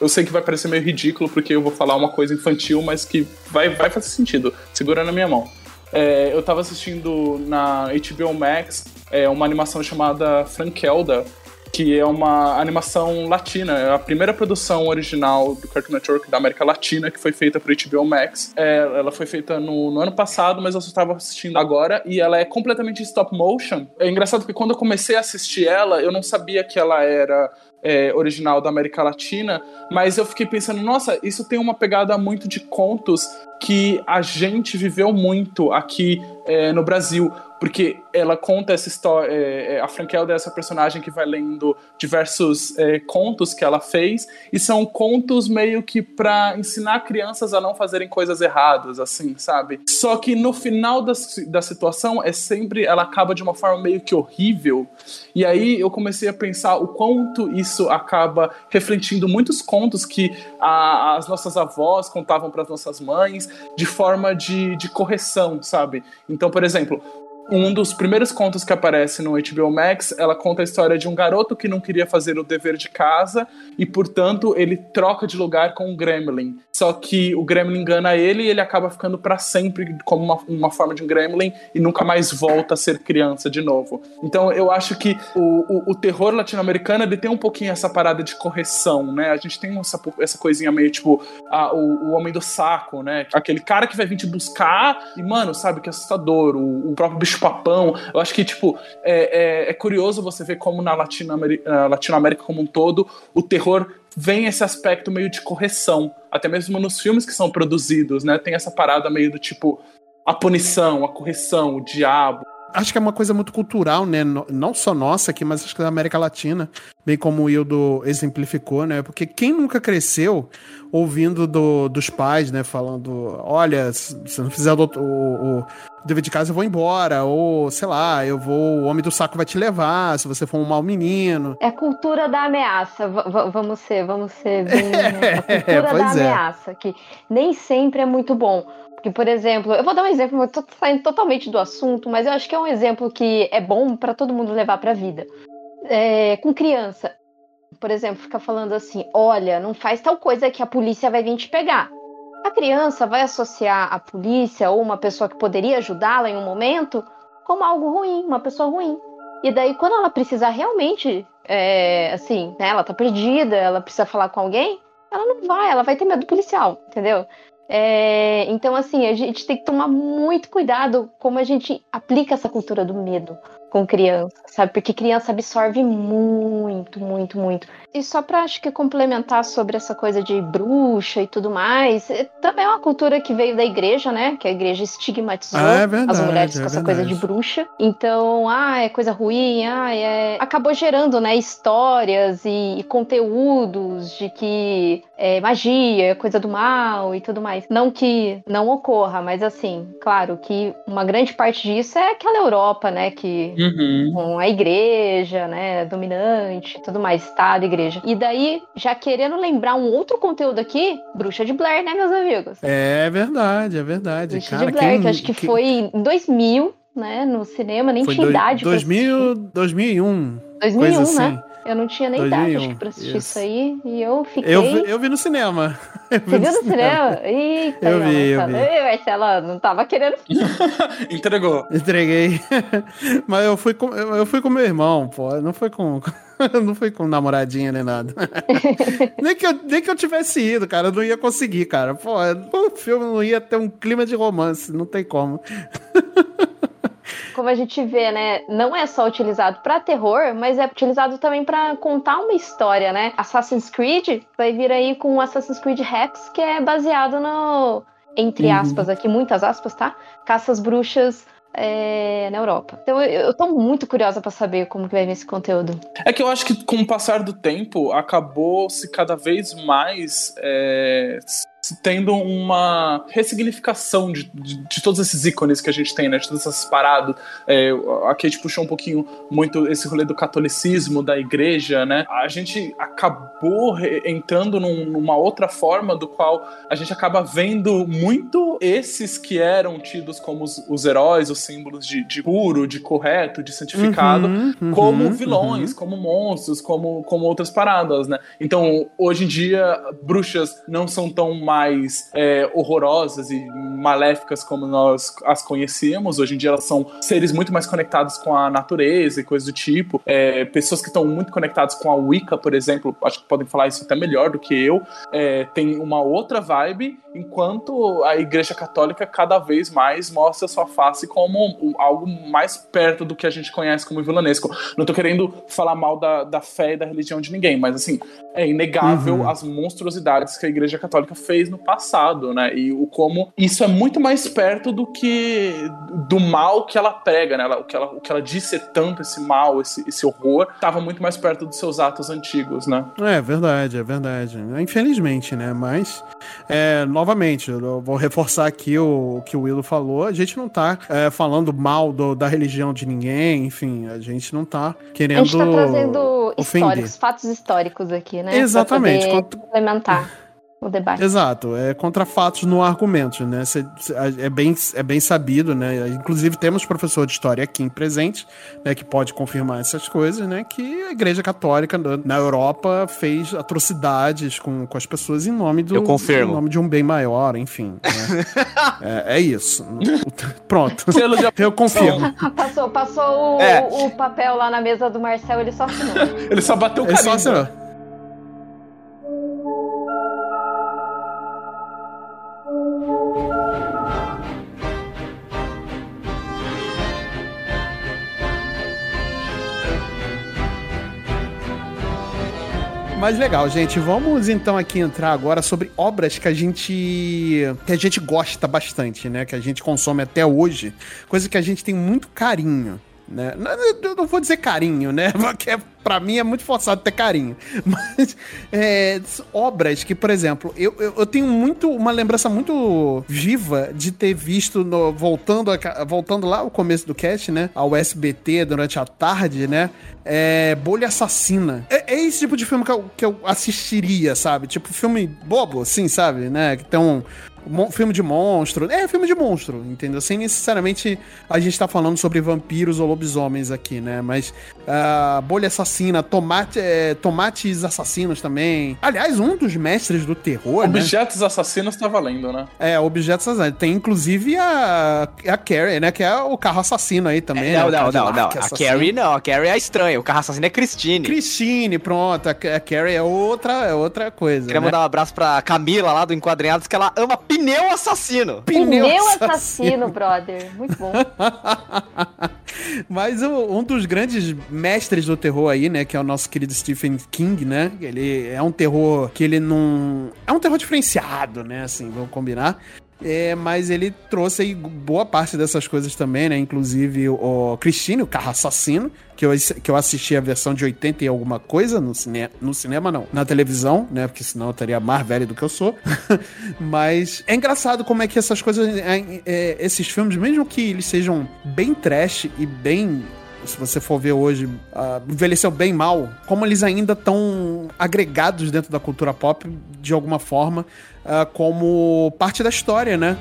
[0.00, 3.04] eu sei que vai parecer meio ridículo porque eu vou falar uma coisa infantil, mas
[3.04, 4.54] que vai, vai fazer sentido.
[4.72, 5.50] Segura na minha mão.
[5.92, 11.24] É, eu tava assistindo na HBO Max é, uma animação chamada Frankelda,
[11.72, 13.78] que é uma animação latina.
[13.78, 17.74] É a primeira produção original do Cartoon Network da América Latina que foi feita para
[17.74, 18.52] HBO Max.
[18.56, 22.20] É, ela foi feita no, no, ano passado, mas eu só estava assistindo agora e
[22.20, 23.86] ela é completamente stop motion.
[23.98, 27.50] É engraçado que quando eu comecei a assistir ela, eu não sabia que ela era
[27.82, 32.48] é, original da América Latina, mas eu fiquei pensando, nossa, isso tem uma pegada muito
[32.48, 33.26] de contos
[33.60, 39.32] que a gente viveu muito aqui é, no Brasil porque ela conta essa história.
[39.32, 43.80] É, é, a Frankelda é essa personagem que vai lendo diversos é, contos que ela
[43.80, 49.36] fez, e são contos meio que para ensinar crianças a não fazerem coisas erradas, assim,
[49.36, 49.80] sabe?
[49.88, 51.12] Só que no final da,
[51.46, 52.84] da situação é sempre.
[52.84, 54.86] Ela acaba de uma forma meio que horrível,
[55.34, 61.16] e aí eu comecei a pensar o quanto isso acaba refletindo muitos contos que a,
[61.16, 66.02] as nossas avós contavam para as nossas mães de forma de, de correção, sabe?
[66.28, 67.02] Então, por exemplo
[67.50, 71.14] um dos primeiros contos que aparece no HBO Max, ela conta a história de um
[71.14, 73.46] garoto que não queria fazer o dever de casa
[73.78, 76.58] e, portanto, ele troca de lugar com um gremlin.
[76.72, 80.70] Só que o gremlin engana ele e ele acaba ficando para sempre como uma, uma,
[80.70, 84.02] forma de um gremlin e nunca mais volta a ser criança de novo.
[84.22, 88.22] Então, eu acho que o, o, o terror latino-americano ele tem um pouquinho essa parada
[88.22, 89.30] de correção, né?
[89.30, 93.26] A gente tem essa, essa coisinha meio tipo a, o, o homem do saco, né?
[93.32, 96.56] Aquele cara que vai vir te buscar e, mano, sabe que é assustador.
[96.56, 97.94] O, o próprio bicho papão.
[98.12, 102.60] Eu acho que, tipo, é, é, é curioso você ver como na Latinoamérica, Latinoamérica como
[102.60, 106.14] um todo, o terror vem esse aspecto meio de correção.
[106.30, 108.38] Até mesmo nos filmes que são produzidos, né?
[108.38, 109.80] Tem essa parada meio do tipo
[110.26, 112.44] a punição, a correção, o diabo.
[112.72, 114.22] Acho que é uma coisa muito cultural, né?
[114.24, 116.70] Não só nossa aqui, mas acho que da América Latina,
[117.04, 119.02] bem como o Hildo exemplificou, né?
[119.02, 120.48] Porque quem nunca cresceu
[120.92, 122.62] ouvindo do, dos pais, né?
[122.62, 125.66] Falando: olha, se não fizer o, o, o
[126.04, 127.24] dever de casa, eu vou embora.
[127.24, 128.80] Ou, sei lá, eu vou.
[128.80, 131.56] O homem do saco vai te levar se você for um mau menino.
[131.60, 133.08] É a cultura da ameaça.
[133.08, 134.88] V vamos ser, vamos ser bem.
[134.98, 135.38] Né?
[135.38, 136.10] A cultura da é.
[136.10, 136.94] ameaça, que
[137.28, 138.66] nem sempre é muito bom.
[138.98, 142.26] Porque, por exemplo, eu vou dar um exemplo, eu tô saindo totalmente do assunto, mas
[142.26, 144.94] eu acho que é um exemplo que é bom para todo mundo levar para a
[144.94, 145.24] vida.
[145.84, 147.14] É, com criança,
[147.78, 151.36] por exemplo, fica falando assim: olha, não faz tal coisa que a polícia vai vir
[151.36, 151.88] te pegar.
[152.44, 157.04] A criança vai associar a polícia ou uma pessoa que poderia ajudá-la em um momento
[157.44, 158.98] como algo ruim, uma pessoa ruim.
[159.44, 164.28] E daí, quando ela precisar realmente, é, assim, né, ela tá perdida, ela precisa falar
[164.30, 167.24] com alguém, ela não vai, ela vai ter medo do policial, entendeu?
[167.68, 172.48] É, então, assim, a gente tem que tomar muito cuidado como a gente aplica essa
[172.48, 173.36] cultura do medo
[173.70, 174.72] com criança, sabe?
[174.72, 177.66] Porque criança absorve muito, muito, muito.
[177.92, 182.24] E só pra, acho que, complementar sobre essa coisa de bruxa e tudo mais, é,
[182.40, 184.36] também é uma cultura que veio da igreja, né?
[184.38, 187.66] Que a igreja estigmatizou ah, é verdade, as mulheres com é essa coisa de bruxa.
[187.78, 190.36] Então, ah, é coisa ruim, ah, é...
[190.38, 197.14] Acabou gerando, né, histórias e, e conteúdos de que é magia, é coisa do mal
[197.14, 197.64] e tudo mais.
[197.68, 202.90] Não que não ocorra, mas assim, claro que uma grande parte disso é aquela Europa,
[202.90, 203.10] né?
[203.10, 204.12] Que uhum.
[204.12, 208.00] com a igreja, né, dominante, tudo mais, Estado, igreja.
[208.04, 212.58] E daí, já querendo lembrar um outro conteúdo aqui, Bruxa de Blair, né, meus amigos?
[212.62, 214.36] É verdade, é verdade.
[214.36, 217.92] Bruxa Cara, de Blair, quem, que acho que, que, foi em 2000, né, no cinema,
[217.92, 220.38] nem foi tinha idade 2000, 2001.
[220.60, 221.18] 2001, assim.
[221.18, 221.42] né?
[221.68, 223.18] Eu não tinha nem 2001, idade, acho que pra assistir isso.
[223.18, 223.78] isso aí.
[223.84, 224.56] E eu fiquei.
[224.56, 225.78] Eu vi, eu vi no cinema.
[226.10, 227.16] Vi Você viu no cinema?
[227.16, 227.20] cinema?
[227.22, 228.54] Eita, eu vi, eu vi.
[228.56, 230.16] Ei, Marcela, não tava querendo.
[231.10, 231.66] Entregou.
[231.70, 232.40] Entreguei.
[233.28, 235.38] Mas eu fui com, eu fui com meu irmão, pô.
[235.42, 236.00] Não foi com.
[236.64, 238.14] não fui com namoradinha nem nada.
[239.22, 240.88] nem, que eu, nem que eu tivesse ido, cara.
[240.88, 241.94] Eu não ia conseguir, cara.
[241.94, 244.72] Pô, o filme não ia ter um clima de romance.
[244.72, 245.42] Não tem como.
[247.38, 248.40] Como a gente vê, né?
[248.48, 253.12] Não é só utilizado para terror, mas é utilizado também para contar uma história, né?
[253.16, 257.84] Assassin's Creed vai vir aí com Assassin's Creed Rex, que é baseado no.
[258.16, 259.94] Entre aspas, aqui, muitas aspas, tá?
[260.26, 261.24] Caças bruxas
[261.54, 262.76] é, na Europa.
[262.82, 265.78] Então eu, eu tô muito curiosa para saber como que vai vir esse conteúdo.
[266.04, 270.34] É que eu acho que com o passar do tempo acabou se cada vez mais
[270.38, 271.20] é,
[271.82, 276.18] tendo uma ressignificação de, de, de todos esses ícones que a gente tem, né?
[276.18, 277.14] De todas essas paradas.
[277.46, 277.70] É,
[278.08, 282.04] a Kate puxou um pouquinho muito esse rolê do catolicismo, da igreja, né?
[282.08, 288.58] A gente acabou entrando num- numa outra forma do qual a gente acaba vendo muito
[288.60, 293.42] esses que eram tidos como os, os heróis, os símbolos de, de puro, de correto,
[293.42, 298.18] de santificado, Uhum, uhum, como vilões, como monstros, como, como outras paradas, né?
[298.40, 301.57] Então, hoje em dia, bruxas não são tão mais
[302.14, 306.18] é, horrorosas e maléficas como nós as conhecíamos.
[306.18, 309.52] Hoje em dia, elas são seres muito mais conectados com a natureza e coisas do
[309.52, 310.00] tipo.
[310.04, 313.68] É, pessoas que estão muito conectadas com a Wicca, por exemplo, acho que podem falar
[313.68, 319.06] isso até melhor do que eu, é, tem uma outra vibe, enquanto a Igreja Católica
[319.06, 323.86] cada vez mais mostra sua face como algo mais perto do que a gente conhece
[323.86, 324.48] como vilanesco.
[324.76, 327.98] Não tô querendo falar mal da, da fé e da religião de ninguém, mas assim,
[328.34, 329.28] é inegável Uhum.
[329.28, 332.54] as monstruosidades que a Igreja Católica fez no passado, né?
[332.54, 335.52] E o como isso é muito mais perto do que
[336.08, 337.44] do mal que ela prega, né?
[337.44, 340.46] Ela- o, que ela, o que ela diz ser tanto esse mal, esse, esse horror,
[340.60, 342.84] tava muito mais perto dos seus atos antigos, né?
[343.00, 344.38] É verdade, é verdade.
[344.60, 345.52] Infelizmente, né?
[345.52, 346.02] Mas,
[346.48, 350.04] é, novamente, eu vou reforçar aqui o, que o Willo falou.
[350.04, 354.34] A gente não tá é, falando mal do- da religião de ninguém, enfim, a gente
[354.34, 355.24] não tá A querendo.
[355.24, 356.68] gente tá trazendo ofender.
[356.68, 358.36] históricos, fatos históricos aqui, né?
[358.38, 360.10] Exatamente, Pra poder complementar
[360.60, 361.02] o debate.
[361.02, 363.44] Exato, é contra fatos no argumento, né?
[363.44, 365.88] Cê- cê- é, bem, é bem sabido, né?
[365.88, 368.26] Inclusive temos professor de história aqui em presente,
[368.64, 368.74] né?
[368.74, 370.44] Que pode confirmar essas coisas, né?
[370.44, 375.74] Que a Igreja Católica na- Europa fez atrocidades com, com as pessoas em nome do
[375.76, 376.32] Eu confirmo.
[376.32, 377.78] em nome de um bem maior, enfim.
[377.82, 378.24] né?
[379.06, 379.64] é, é isso.
[380.48, 380.84] Pronto.
[381.38, 382.12] Eu confirmo.
[382.34, 383.60] Passou, passou o, É.
[383.70, 385.94] o papel lá na mesa do Marcel, ele só assinou.
[386.30, 387.48] Ele só bateu o É só carimbo.
[403.08, 403.80] Mas legal, gente.
[403.80, 409.08] Vamos então aqui entrar agora sobre obras que a gente que a gente gosta bastante,
[409.08, 409.24] né?
[409.24, 410.74] Que a gente consome até hoje,
[411.08, 413.34] coisa que a gente tem muito carinho, né?
[413.82, 415.10] Eu não vou dizer carinho, né?
[415.18, 417.36] Porque pra mim é muito forçado ter carinho.
[417.64, 418.16] Mas
[418.52, 419.00] é,
[419.32, 424.12] obras que, por exemplo, eu, eu, eu tenho muito uma lembrança muito viva de ter
[424.14, 427.50] visto no- voltando a voltando lá ao começo do cast, né?
[427.54, 429.70] Ao SBT durante a tarde, né?
[430.04, 431.66] É, Bolha Assassina.
[431.70, 434.46] É, é esse tipo de filme que eu, que eu assistiria, sabe?
[434.46, 436.28] Tipo, filme bobo, assim, sabe?
[436.28, 436.56] Né?
[436.56, 437.02] Que tem um.
[437.70, 438.70] Filme de monstro.
[438.70, 440.00] É, filme de monstro, entendeu?
[440.00, 444.00] Sem necessariamente a gente tá falando sobre vampiros ou lobisomens aqui, né?
[444.02, 444.32] Mas
[444.66, 448.76] ah, Bolha Assassina, tomate, é, Tomates Assassinos também.
[448.82, 450.80] Aliás, um dos mestres do terror, né?
[450.80, 452.46] Objetos assassinos tá valendo, né?
[452.58, 453.58] É, Objetos Assassinos.
[453.58, 455.90] Tem inclusive a, a Carrie, né?
[455.92, 457.52] Que é o carro assassino aí também.
[457.52, 457.58] né?
[457.58, 458.28] Não, O não, não, não.
[458.28, 458.50] A.
[458.58, 459.98] Carrie não, a Carrie é estranha.
[459.98, 461.04] O carro assassino é Christine.
[461.06, 462.28] Christine, pronto.
[462.28, 464.46] A a Carrie é outra, é outra coisa.
[464.46, 464.64] Queria né?
[464.66, 468.42] mandar um abraço pra Camila lá do Enquadrinhados, que ela ama pneu assassino.
[468.42, 469.24] Pneu Pneu assassino.
[469.30, 470.50] assassino, brother.
[470.56, 470.92] Muito bom.
[472.88, 476.52] Mas o- um dos grandes mestres do terror aí, né, que é o nosso querido
[476.52, 477.72] Stephen King, né?
[477.80, 480.10] Ele é um terror que ele não.
[480.26, 481.62] É um terror diferenciado, né?
[481.64, 482.58] Assim, vamos combinar.
[483.02, 486.36] É, mas ele trouxe aí boa parte dessas coisas também, né?
[486.36, 489.30] Inclusive o Christine, o carro assassino, que eu,
[489.62, 493.06] que eu assisti a versão de 80 e alguma coisa no, cine, no cinema, não,
[493.12, 494.08] na televisão, né?
[494.08, 495.78] Porque senão eu estaria mais velho do que eu sou.
[496.58, 500.86] mas é engraçado como é que essas coisas, é, é, esses filmes, mesmo que eles
[500.86, 503.04] sejam bem trash e bem
[503.44, 508.70] se você for ver hoje, ah, envelheceu bem mal, como eles ainda estão agregados dentro
[508.70, 509.48] da cultura pop
[509.80, 510.66] de alguma forma,
[511.08, 513.16] ah, como parte da história, né?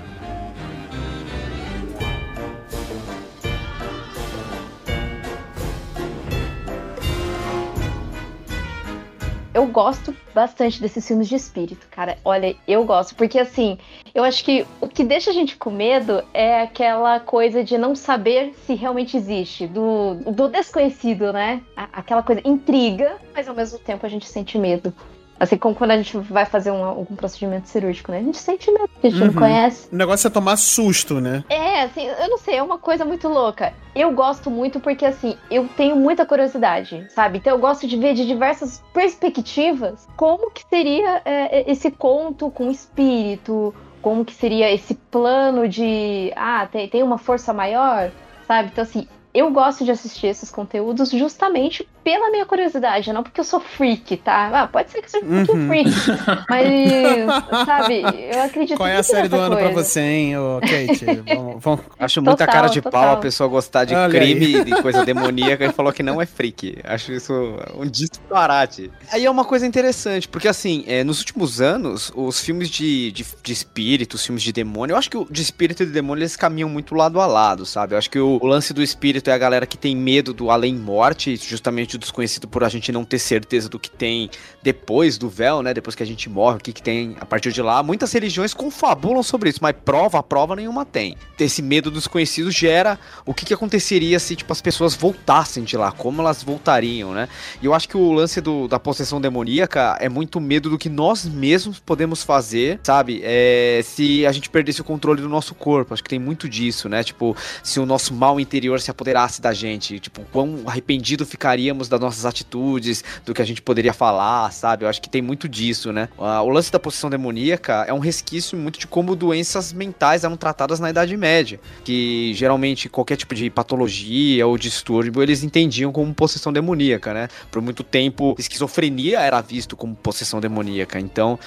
[9.58, 12.20] eu gosto bastante desses filmes de espírito, cara.
[12.24, 13.80] Olha, eu gosto, porque assim,
[14.14, 17.96] eu acho que o que deixa a gente com medo é aquela coisa de não
[17.96, 21.64] saber se realmente existe, do, do desconhecido, né?
[21.76, 24.94] Aquela coisa intriga, mas ao mesmo tempo a gente sente medo.
[25.40, 28.20] Assim como quando a gente vai fazer um, algum procedimento cirúrgico, né?
[28.20, 29.28] A gente sente medo, a gente Uhum.
[29.28, 29.88] não conhece.
[29.92, 31.44] O negócio é tomar susto, né?
[31.50, 33.74] É, assim, eu não sei, é uma coisa muito louca.
[33.96, 37.38] Eu gosto muito porque, assim, eu tenho muita curiosidade, sabe?
[37.38, 42.70] Então eu gosto de ver de diversas perspectivas como que seria é, esse conto com
[42.72, 48.12] espírito, como que seria esse plano de, ah, tem, tem uma força maior,
[48.48, 48.70] sabe?
[48.72, 53.44] Então, assim, eu gosto de assistir esses conteúdos justamente pela minha curiosidade, não porque eu
[53.44, 54.62] sou freak, tá?
[54.64, 55.68] Ah, pode ser que eu seja um pouquinho Uhum.
[55.68, 55.92] freak,
[56.50, 58.02] mas, sabe,
[58.32, 59.84] eu acredito Qual é a série do ano pra coisa.
[59.84, 61.06] você, hein, ô Kate?
[61.28, 63.02] vamos, vamos- Acho muita Total, cara de total.
[63.02, 66.22] pau a pessoa gostar de Olha crime e de coisa demoníaca e falou que não
[66.22, 66.78] é freak.
[66.86, 67.34] Acho isso
[67.76, 68.90] um disparate.
[69.12, 73.26] Aí é uma coisa interessante, porque assim, é, nos últimos anos, os filmes de, de,
[73.44, 76.22] de espírito, os filmes de demônio, eu acho que o de espírito e de demônio
[76.22, 77.96] eles caminham muito lado a lado, sabe?
[77.96, 80.50] Eu acho que o, o lance do espírito é a galera que tem medo do
[80.50, 84.30] além-morte, justamente desconhecido por a gente não ter certeza do que tem
[84.62, 85.74] depois do véu, né?
[85.74, 87.82] Depois que a gente morre, o que, que tem a partir de lá.
[87.84, 91.16] Muitas religiões confabulam sobre isso, mas prova, prova nenhuma tem.
[91.40, 95.78] Esse medo do desconhecido gera o que, que aconteceria se, tipo, as pessoas voltassem de
[95.78, 97.30] lá, como elas voltariam, né?
[97.62, 100.90] E eu acho que o lance do- da possessão demoníaca é muito medo do que
[100.90, 103.22] nós mesmos podemos fazer, sabe?
[103.24, 105.94] É, se a gente perdesse o controle do nosso corpo.
[105.94, 107.04] Acho que tem muito disso, né?
[107.04, 112.00] Tipo, se o nosso mal interior se apoderasse da gente, tipo, quão arrependido ficaríamos das
[112.00, 114.86] nossas atitudes, do que a gente poderia falar, sabe?
[114.86, 116.10] Eu acho que tem muito disso, né?
[116.18, 120.38] Ah, o lance da possessão demoníaca é um resquício muito de como doenças mentais eram
[120.38, 126.14] tratadas na Idade Média, que geralmente qualquer tipo de patologia ou distúrbio eles entendiam como
[126.14, 127.28] possessão demoníaca, né?
[127.52, 131.00] Por muito tempo, esquizofrenia era visto como possessão demoníaca.
[131.00, 131.40] Então,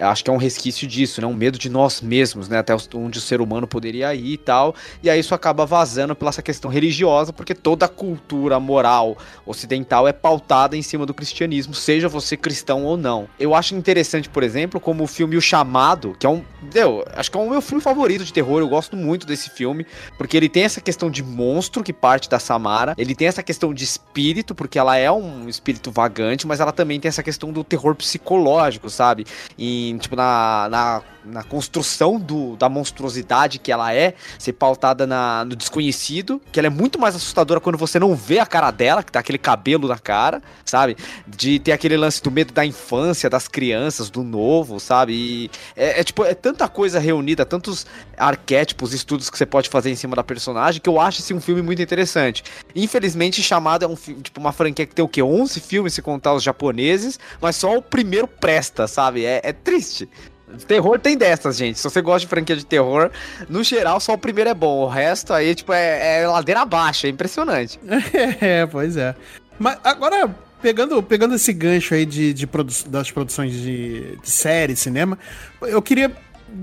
[0.00, 1.26] acho que é um resquício disso, né?
[1.26, 2.58] Um medo de nós mesmos, né?
[2.58, 4.74] Até onde o ser humano poderia ir e tal.
[5.02, 10.06] E aí isso acaba vazando pela essa questão religiosa, porque toda a cultura moral ocidental
[10.06, 13.28] é pautada em cima do cristianismo, seja você cristão ou não.
[13.40, 16.42] Eu acho interessante, por exemplo, como o filme O Chamado, que é um.
[16.74, 18.60] Eu acho que é o meu filme favorito de terror.
[18.60, 19.86] Eu gosto muito desse filme,
[20.16, 23.74] porque ele tem essa questão de monstro que parte da Samara, ele tem essa questão
[23.74, 27.64] de espírito, porque ela é um espírito vagante, mas ela também tem essa questão do
[27.64, 29.26] terror psicológico, sabe?
[29.96, 35.54] Tipo, na, na, na construção do, da monstruosidade que ela é, ser pautada na, no
[35.54, 39.12] desconhecido, que ela é muito mais assustadora quando você não vê a cara dela, que
[39.12, 40.96] tá aquele cabelo na cara, sabe?
[41.26, 45.12] De ter aquele lance do medo da infância, das crianças, do novo, sabe?
[45.12, 47.86] E é, é, tipo, é tanta coisa reunida, tantos
[48.16, 51.40] arquétipos, estudos que você pode fazer em cima da personagem, que eu acho esse um
[51.40, 52.42] filme muito interessante.
[52.74, 55.22] Infelizmente, Chamado é um tipo, uma franquia que tem o quê?
[55.22, 59.24] 11 filmes, se contar os japoneses, mas só o primeiro presta, sabe?
[59.24, 59.77] É, é triste.
[60.66, 61.78] Terror tem dessas, gente.
[61.78, 63.10] Se você gosta de franquia de terror,
[63.48, 64.84] no geral, só o primeiro é bom.
[64.84, 67.06] O resto aí, tipo, é, é ladeira abaixo.
[67.06, 67.78] É impressionante.
[68.40, 69.14] É, pois é.
[69.58, 74.74] Mas agora, pegando, pegando esse gancho aí de, de produ das produções de, de série,
[74.76, 75.18] cinema,
[75.62, 76.10] eu queria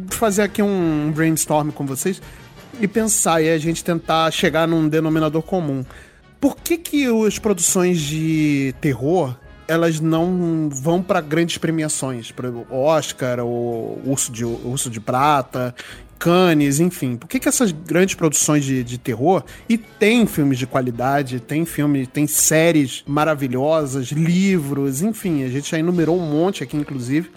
[0.09, 2.21] fazer aqui um brainstorm com vocês
[2.79, 5.85] e pensar e a gente tentar chegar num denominador comum.
[6.39, 9.35] Por que que as produções de terror
[9.67, 15.73] elas não vão para grandes premiações, para Oscar, ou Urso de, Urso de Prata,
[16.17, 17.17] Cannes, enfim.
[17.17, 21.65] Por que, que essas grandes produções de, de terror, e tem filmes de qualidade, tem
[21.65, 27.31] filme, tem séries maravilhosas, livros, enfim, a gente já enumerou um monte aqui, inclusive.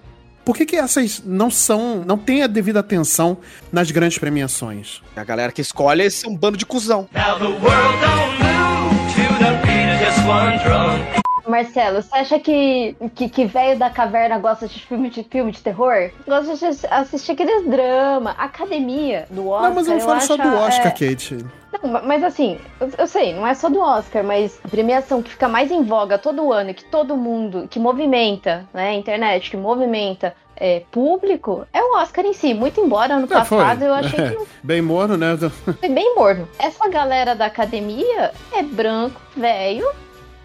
[0.45, 2.03] Por que, que essas não são.
[2.07, 3.37] não têm a devida atenção
[3.71, 5.03] nas grandes premiações?
[5.15, 7.07] A galera que escolhe é um bando de cuzão.
[7.13, 11.28] Now the world don't move to the beat of just one drum.
[11.49, 15.61] Marcelo, você acha que, que, que velho da caverna gosta de filme de filme de
[15.63, 16.11] terror?
[16.27, 19.69] Gosta de assis- assistir aqueles drama, academia do Oscar.
[19.69, 21.45] não, mas eu não falo só do Oscar, é, Kate.
[21.83, 25.23] Não, ma- mas assim, eu, eu sei, não é só do Oscar, mas a premiação
[25.23, 29.51] que fica mais em voga todo ano, que todo mundo, que movimenta, né, a internet,
[29.51, 32.53] que movimenta é, público, é o Oscar em si.
[32.53, 33.59] Muito embora ano É, foi.
[33.59, 35.37] passado eu achei que não Bem morno, né?
[35.81, 36.49] foi bem morno.
[36.59, 39.89] Essa galera da academia é branco, velho,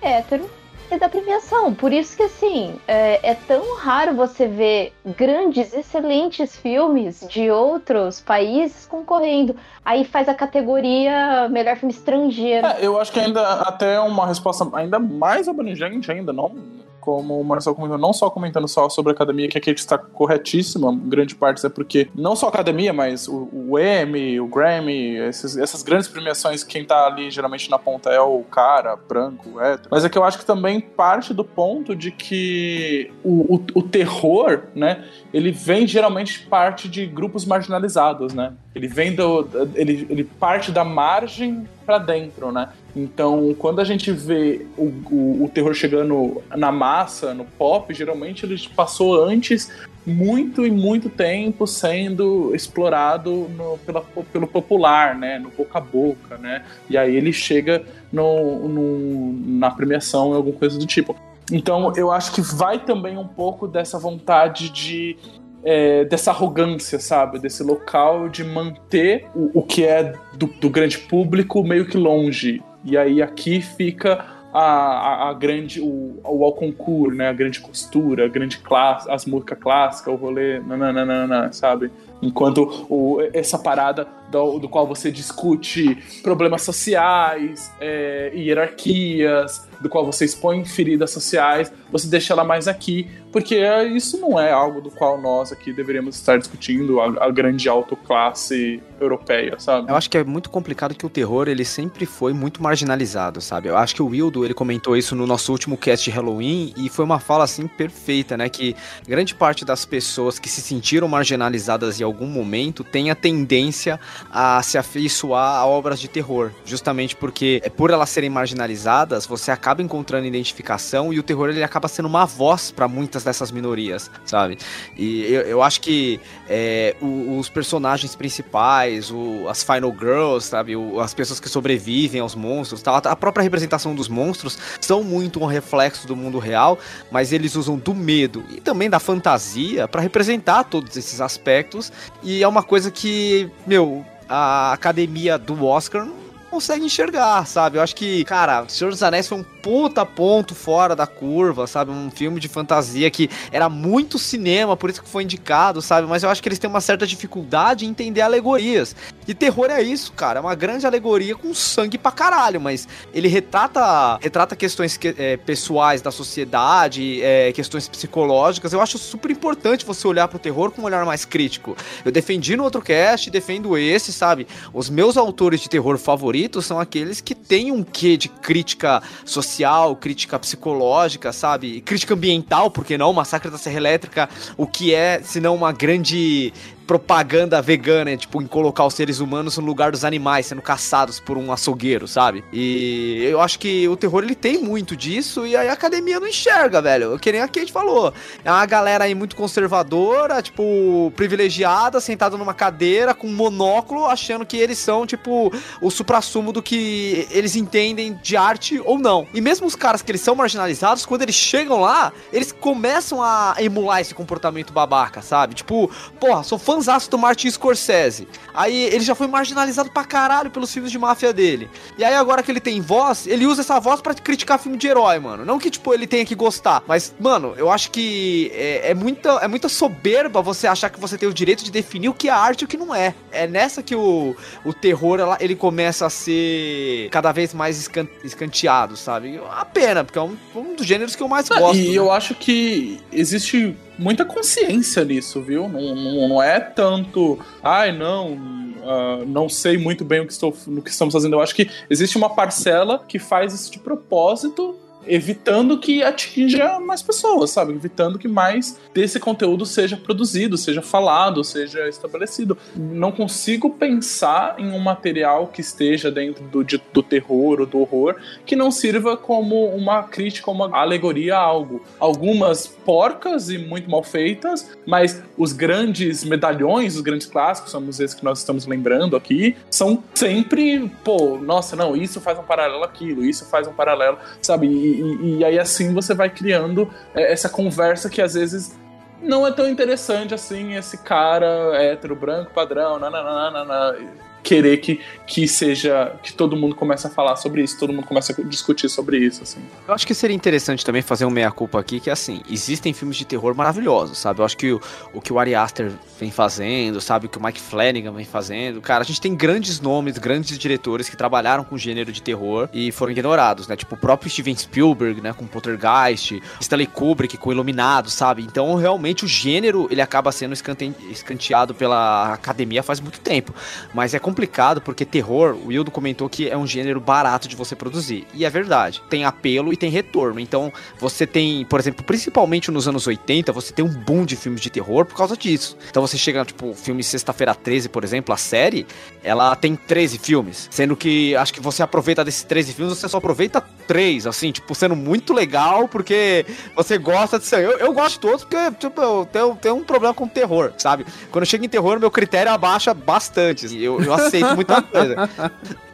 [0.01, 0.49] hétero
[0.95, 1.73] e da premiação.
[1.73, 8.21] Por isso que, assim, é, é tão raro você ver grandes, excelentes filmes de outros
[8.21, 9.55] países concorrendo.
[9.83, 12.65] Aí faz a categoria melhor filme estrangeiro.
[12.67, 17.43] É, eu acho que ainda até uma resposta ainda mais abrangente ainda, não como o
[17.43, 21.35] Marcelo comentou, não só comentando só sobre a academia, que a Kate está corretíssima, grande
[21.35, 25.83] parte é porque não só a academia, mas o, o Emmy, o Grammy, esses- essas
[25.83, 29.89] grandes premiações, quem tá ali geralmente na ponta é o cara, branco, hétero.
[29.91, 33.81] Mas é que eu acho que também parte do ponto de que o, o, o
[33.83, 38.53] terror, né, ele vem geralmente parte de grupos marginalizados, né?
[38.73, 39.47] Ele vem do.
[39.75, 42.69] Ele, ele parte da margem pra dentro, né?
[42.95, 48.45] Então, quando a gente vê o, o, o terror chegando na massa, no pop, geralmente
[48.45, 49.71] ele passou antes
[50.05, 55.39] muito e muito tempo sendo explorado no- pela- pelo popular, né?
[55.39, 56.63] No boca a boca, né?
[56.89, 61.15] E aí ele chega no, no- na premiação alguma coisa do tipo.
[61.51, 65.17] Então, eu acho que vai também um pouco dessa vontade de
[65.65, 67.39] é, dessa arrogância, sabe?
[67.39, 72.61] Desse local de manter o, o que é do, do grande público meio que longe.
[72.83, 77.29] E aí aqui fica a, a, a grande, o, o ao concurso, né?
[77.29, 81.91] A grande costura, a grande classe, as músicas clássicas, o rolê, nananana, sabe?
[82.21, 90.05] Enquanto o, essa parada do, do qual você discute problemas sociais, é, hierarquias, do qual
[90.05, 93.59] você expõe feridas sociais, você deixa ela mais aqui, porque
[93.93, 97.95] isso não é algo do qual nós aqui deveríamos estar discutindo, a, a grande alta
[97.95, 99.91] classe europeia, sabe?
[99.91, 103.69] Eu acho que é muito complicado que o terror, ele sempre foi muito marginalizado, sabe?
[103.69, 106.89] Eu acho que o Wildo, ele comentou isso no nosso último cast de Halloween e
[106.89, 108.47] foi uma fala, assim, perfeita, né?
[108.49, 108.75] Que
[109.07, 113.99] grande parte das pessoas que se sentiram marginalizadas em algum momento tem a tendência
[114.31, 116.51] a se afeiçoar a obras de terror.
[116.65, 121.63] Justamente porque, é, por elas serem marginalizadas, você acaba encontrando identificação e o terror, ele
[121.63, 124.57] acaba sendo uma voz para muitas dessas minorias, sabe?
[124.97, 126.19] E eu, eu acho que
[126.49, 130.75] é, os personagens principais, o- as Final Girls, sabe?
[130.75, 135.41] O- as pessoas que sobrevivem aos monstros, tal, a própria representação dos monstros são muito
[135.41, 136.77] um reflexo do mundo real,
[137.11, 141.91] mas eles usam do medo e também da fantasia para representar todos esses aspectos.
[142.21, 146.07] E é uma coisa que, meu, a academia do Oscar
[146.53, 147.79] consegue enxergar, sabe?
[147.79, 151.89] Eu acho que, cara, Senhor dos Anéis foi um puta ponto fora da curva, sabe?
[151.89, 156.05] Um filme de fantasia que era muito cinema, por isso que foi indicado, sabe?
[156.07, 158.95] Mas eu acho que eles têm uma certa dificuldade em entender alegorias.
[159.27, 160.37] E terror é isso, cara.
[160.39, 165.37] É uma grande alegoria com sangue pra caralho, mas ele retrata, retrata questões que- é,
[165.37, 168.73] pessoais da sociedade, é, questões psicológicas.
[168.73, 171.75] Eu acho super importante você olhar pro terror com um olhar mais crítico.
[172.05, 174.45] Eu defendi no outro cast, defendo esse, sabe?
[174.71, 179.95] Os meus autores de terror favoritos são aqueles que têm um quê de crítica social,
[179.95, 181.81] crítica psicológica, sabe?
[181.81, 183.13] Crítica ambiental, porque não?
[183.13, 186.53] Massacre da Serra Elétrica, o que é, se não uma grande
[186.85, 191.37] propaganda vegana, tipo, em colocar os seres humanos no lugar dos animais sendo caçados por
[191.37, 192.43] um açougueiro, sabe?
[192.51, 196.27] E eu acho que o terror ele tem muito disso e aí a academia não
[196.27, 197.17] enxerga, velho.
[197.19, 198.13] Que nem a Kate falou.
[198.43, 204.45] É uma galera aí muito conservadora, tipo, privilegiada, sentada numa cadeira com um monóculo, achando
[204.45, 209.27] que eles são, tipo, o suprassumo do que eles entendem de arte ou não.
[209.33, 213.55] E mesmo os caras que eles são marginalizados, quando eles chegam lá, eles começam a
[213.59, 215.55] emular esse comportamento babaca, sabe?
[215.55, 218.27] Tipo, porra, sou fãzaço do Martin Scorsese.
[218.53, 221.69] Aí ele já foi marginalizado pra caralho pelos filmes de máfia dele.
[221.97, 224.87] E aí agora que ele tem voz, ele usa essa voz pra criticar filme de
[224.87, 225.45] herói, mano.
[225.45, 226.83] Não que, tipo, ele tenha que gostar.
[226.87, 231.17] Mas, mano, eu acho que é, é muita, é muita soberba você achar que você
[231.17, 233.13] tem o direito de definir o que é arte e o que não é.
[233.31, 238.07] É nessa que o, o terror, ela- ele começa a ser cada vez mais escan-
[238.23, 239.39] escanteado, sabe?
[239.51, 241.77] A pena, porque é um, um dos gêneros que eu mais gosto.
[241.77, 241.93] e né?
[241.97, 245.67] eu acho que existe muita consciência nisso, viu?
[245.67, 248.37] Não, não, não é tanto, ai, não,
[248.83, 251.33] ah, não sei muito bem o que, estou, no que estamos fazendo.
[251.33, 254.77] Eu acho que existe uma parcela que faz isso de propósito,
[255.07, 257.73] evitando que atinja mais pessoas, sabe?
[257.73, 262.57] Evitando que mais desse conteúdo seja produzido, seja falado, seja estabelecido.
[262.75, 267.79] Não consigo pensar em um material que esteja dentro do, de- do terror ou do
[267.79, 271.81] horror que não sirva como uma crítica, uma alegoria a algo.
[271.99, 278.15] Algumas porcas e muito mal feitas, mas os grandes medalhões, os grandes clássicos, somos esses
[278.15, 283.23] que nós estamos lembrando aqui, são sempre, pô, nossa, não, isso faz um paralelo àquilo,
[283.23, 284.67] isso faz um paralelo, sabe?
[284.67, 288.75] E, e- e aí assim você vai criando é, essa conversa que às vezes
[289.21, 293.95] não é tão interessante assim, esse cara hétero, branco, padrão, nananana,
[294.43, 296.15] querer que, que seja.
[296.21, 299.41] que todo mundo comece a falar sobre isso, todo mundo comece a discutir sobre isso,
[299.41, 299.61] assim.
[299.87, 303.17] Eu acho que seria interessante também fazer um meia-culpa aqui, que é assim, existem filmes
[303.17, 304.41] de terror maravilhosos, sabe?
[304.41, 304.81] Eu acho que o,
[305.13, 307.25] o que o Ari Aster vem fazendo, sabe?
[307.25, 308.81] O que o Mike Flanagan vem fazendo.
[308.81, 312.91] Cara, a gente tem grandes nomes, grandes diretores que trabalharam com gênero de terror e
[312.91, 313.75] foram ignorados, né?
[313.75, 315.33] Tipo o próprio Steven Spielberg, né?
[315.33, 318.43] Com Poltergeist, Stanley Kubrick com Iluminado, sabe?
[318.43, 323.53] Então, realmente, o gênero, ele acaba sendo escante- escanteado pela academia faz muito tempo.
[323.93, 327.75] Mas é complicado porque terror, o Wildo comentou que é um gênero barato de você
[327.75, 328.25] produzir.
[328.33, 329.01] E é verdade.
[329.09, 330.39] Tem apelo e tem retorno.
[330.39, 334.59] Então, você tem, por exemplo, principalmente nos anos 80, você tem um boom de filmes
[334.59, 335.77] de terror por causa disso.
[335.89, 338.87] Então você chega, tipo, filme Sexta-feira 13, por exemplo, a série,
[339.23, 340.67] ela tem 13 filmes.
[340.71, 344.73] Sendo que acho que você aproveita desses 13 filmes, você só aproveita 3, assim, tipo,
[344.73, 347.63] sendo muito legal, porque você gosta de ser.
[347.63, 351.05] Eu, eu gosto de todos, porque, tipo, eu tenho, tenho um problema com terror, sabe?
[351.31, 353.81] Quando eu chego em terror, meu critério abaixa bastante.
[353.81, 355.29] Eu, eu aceito muita coisa.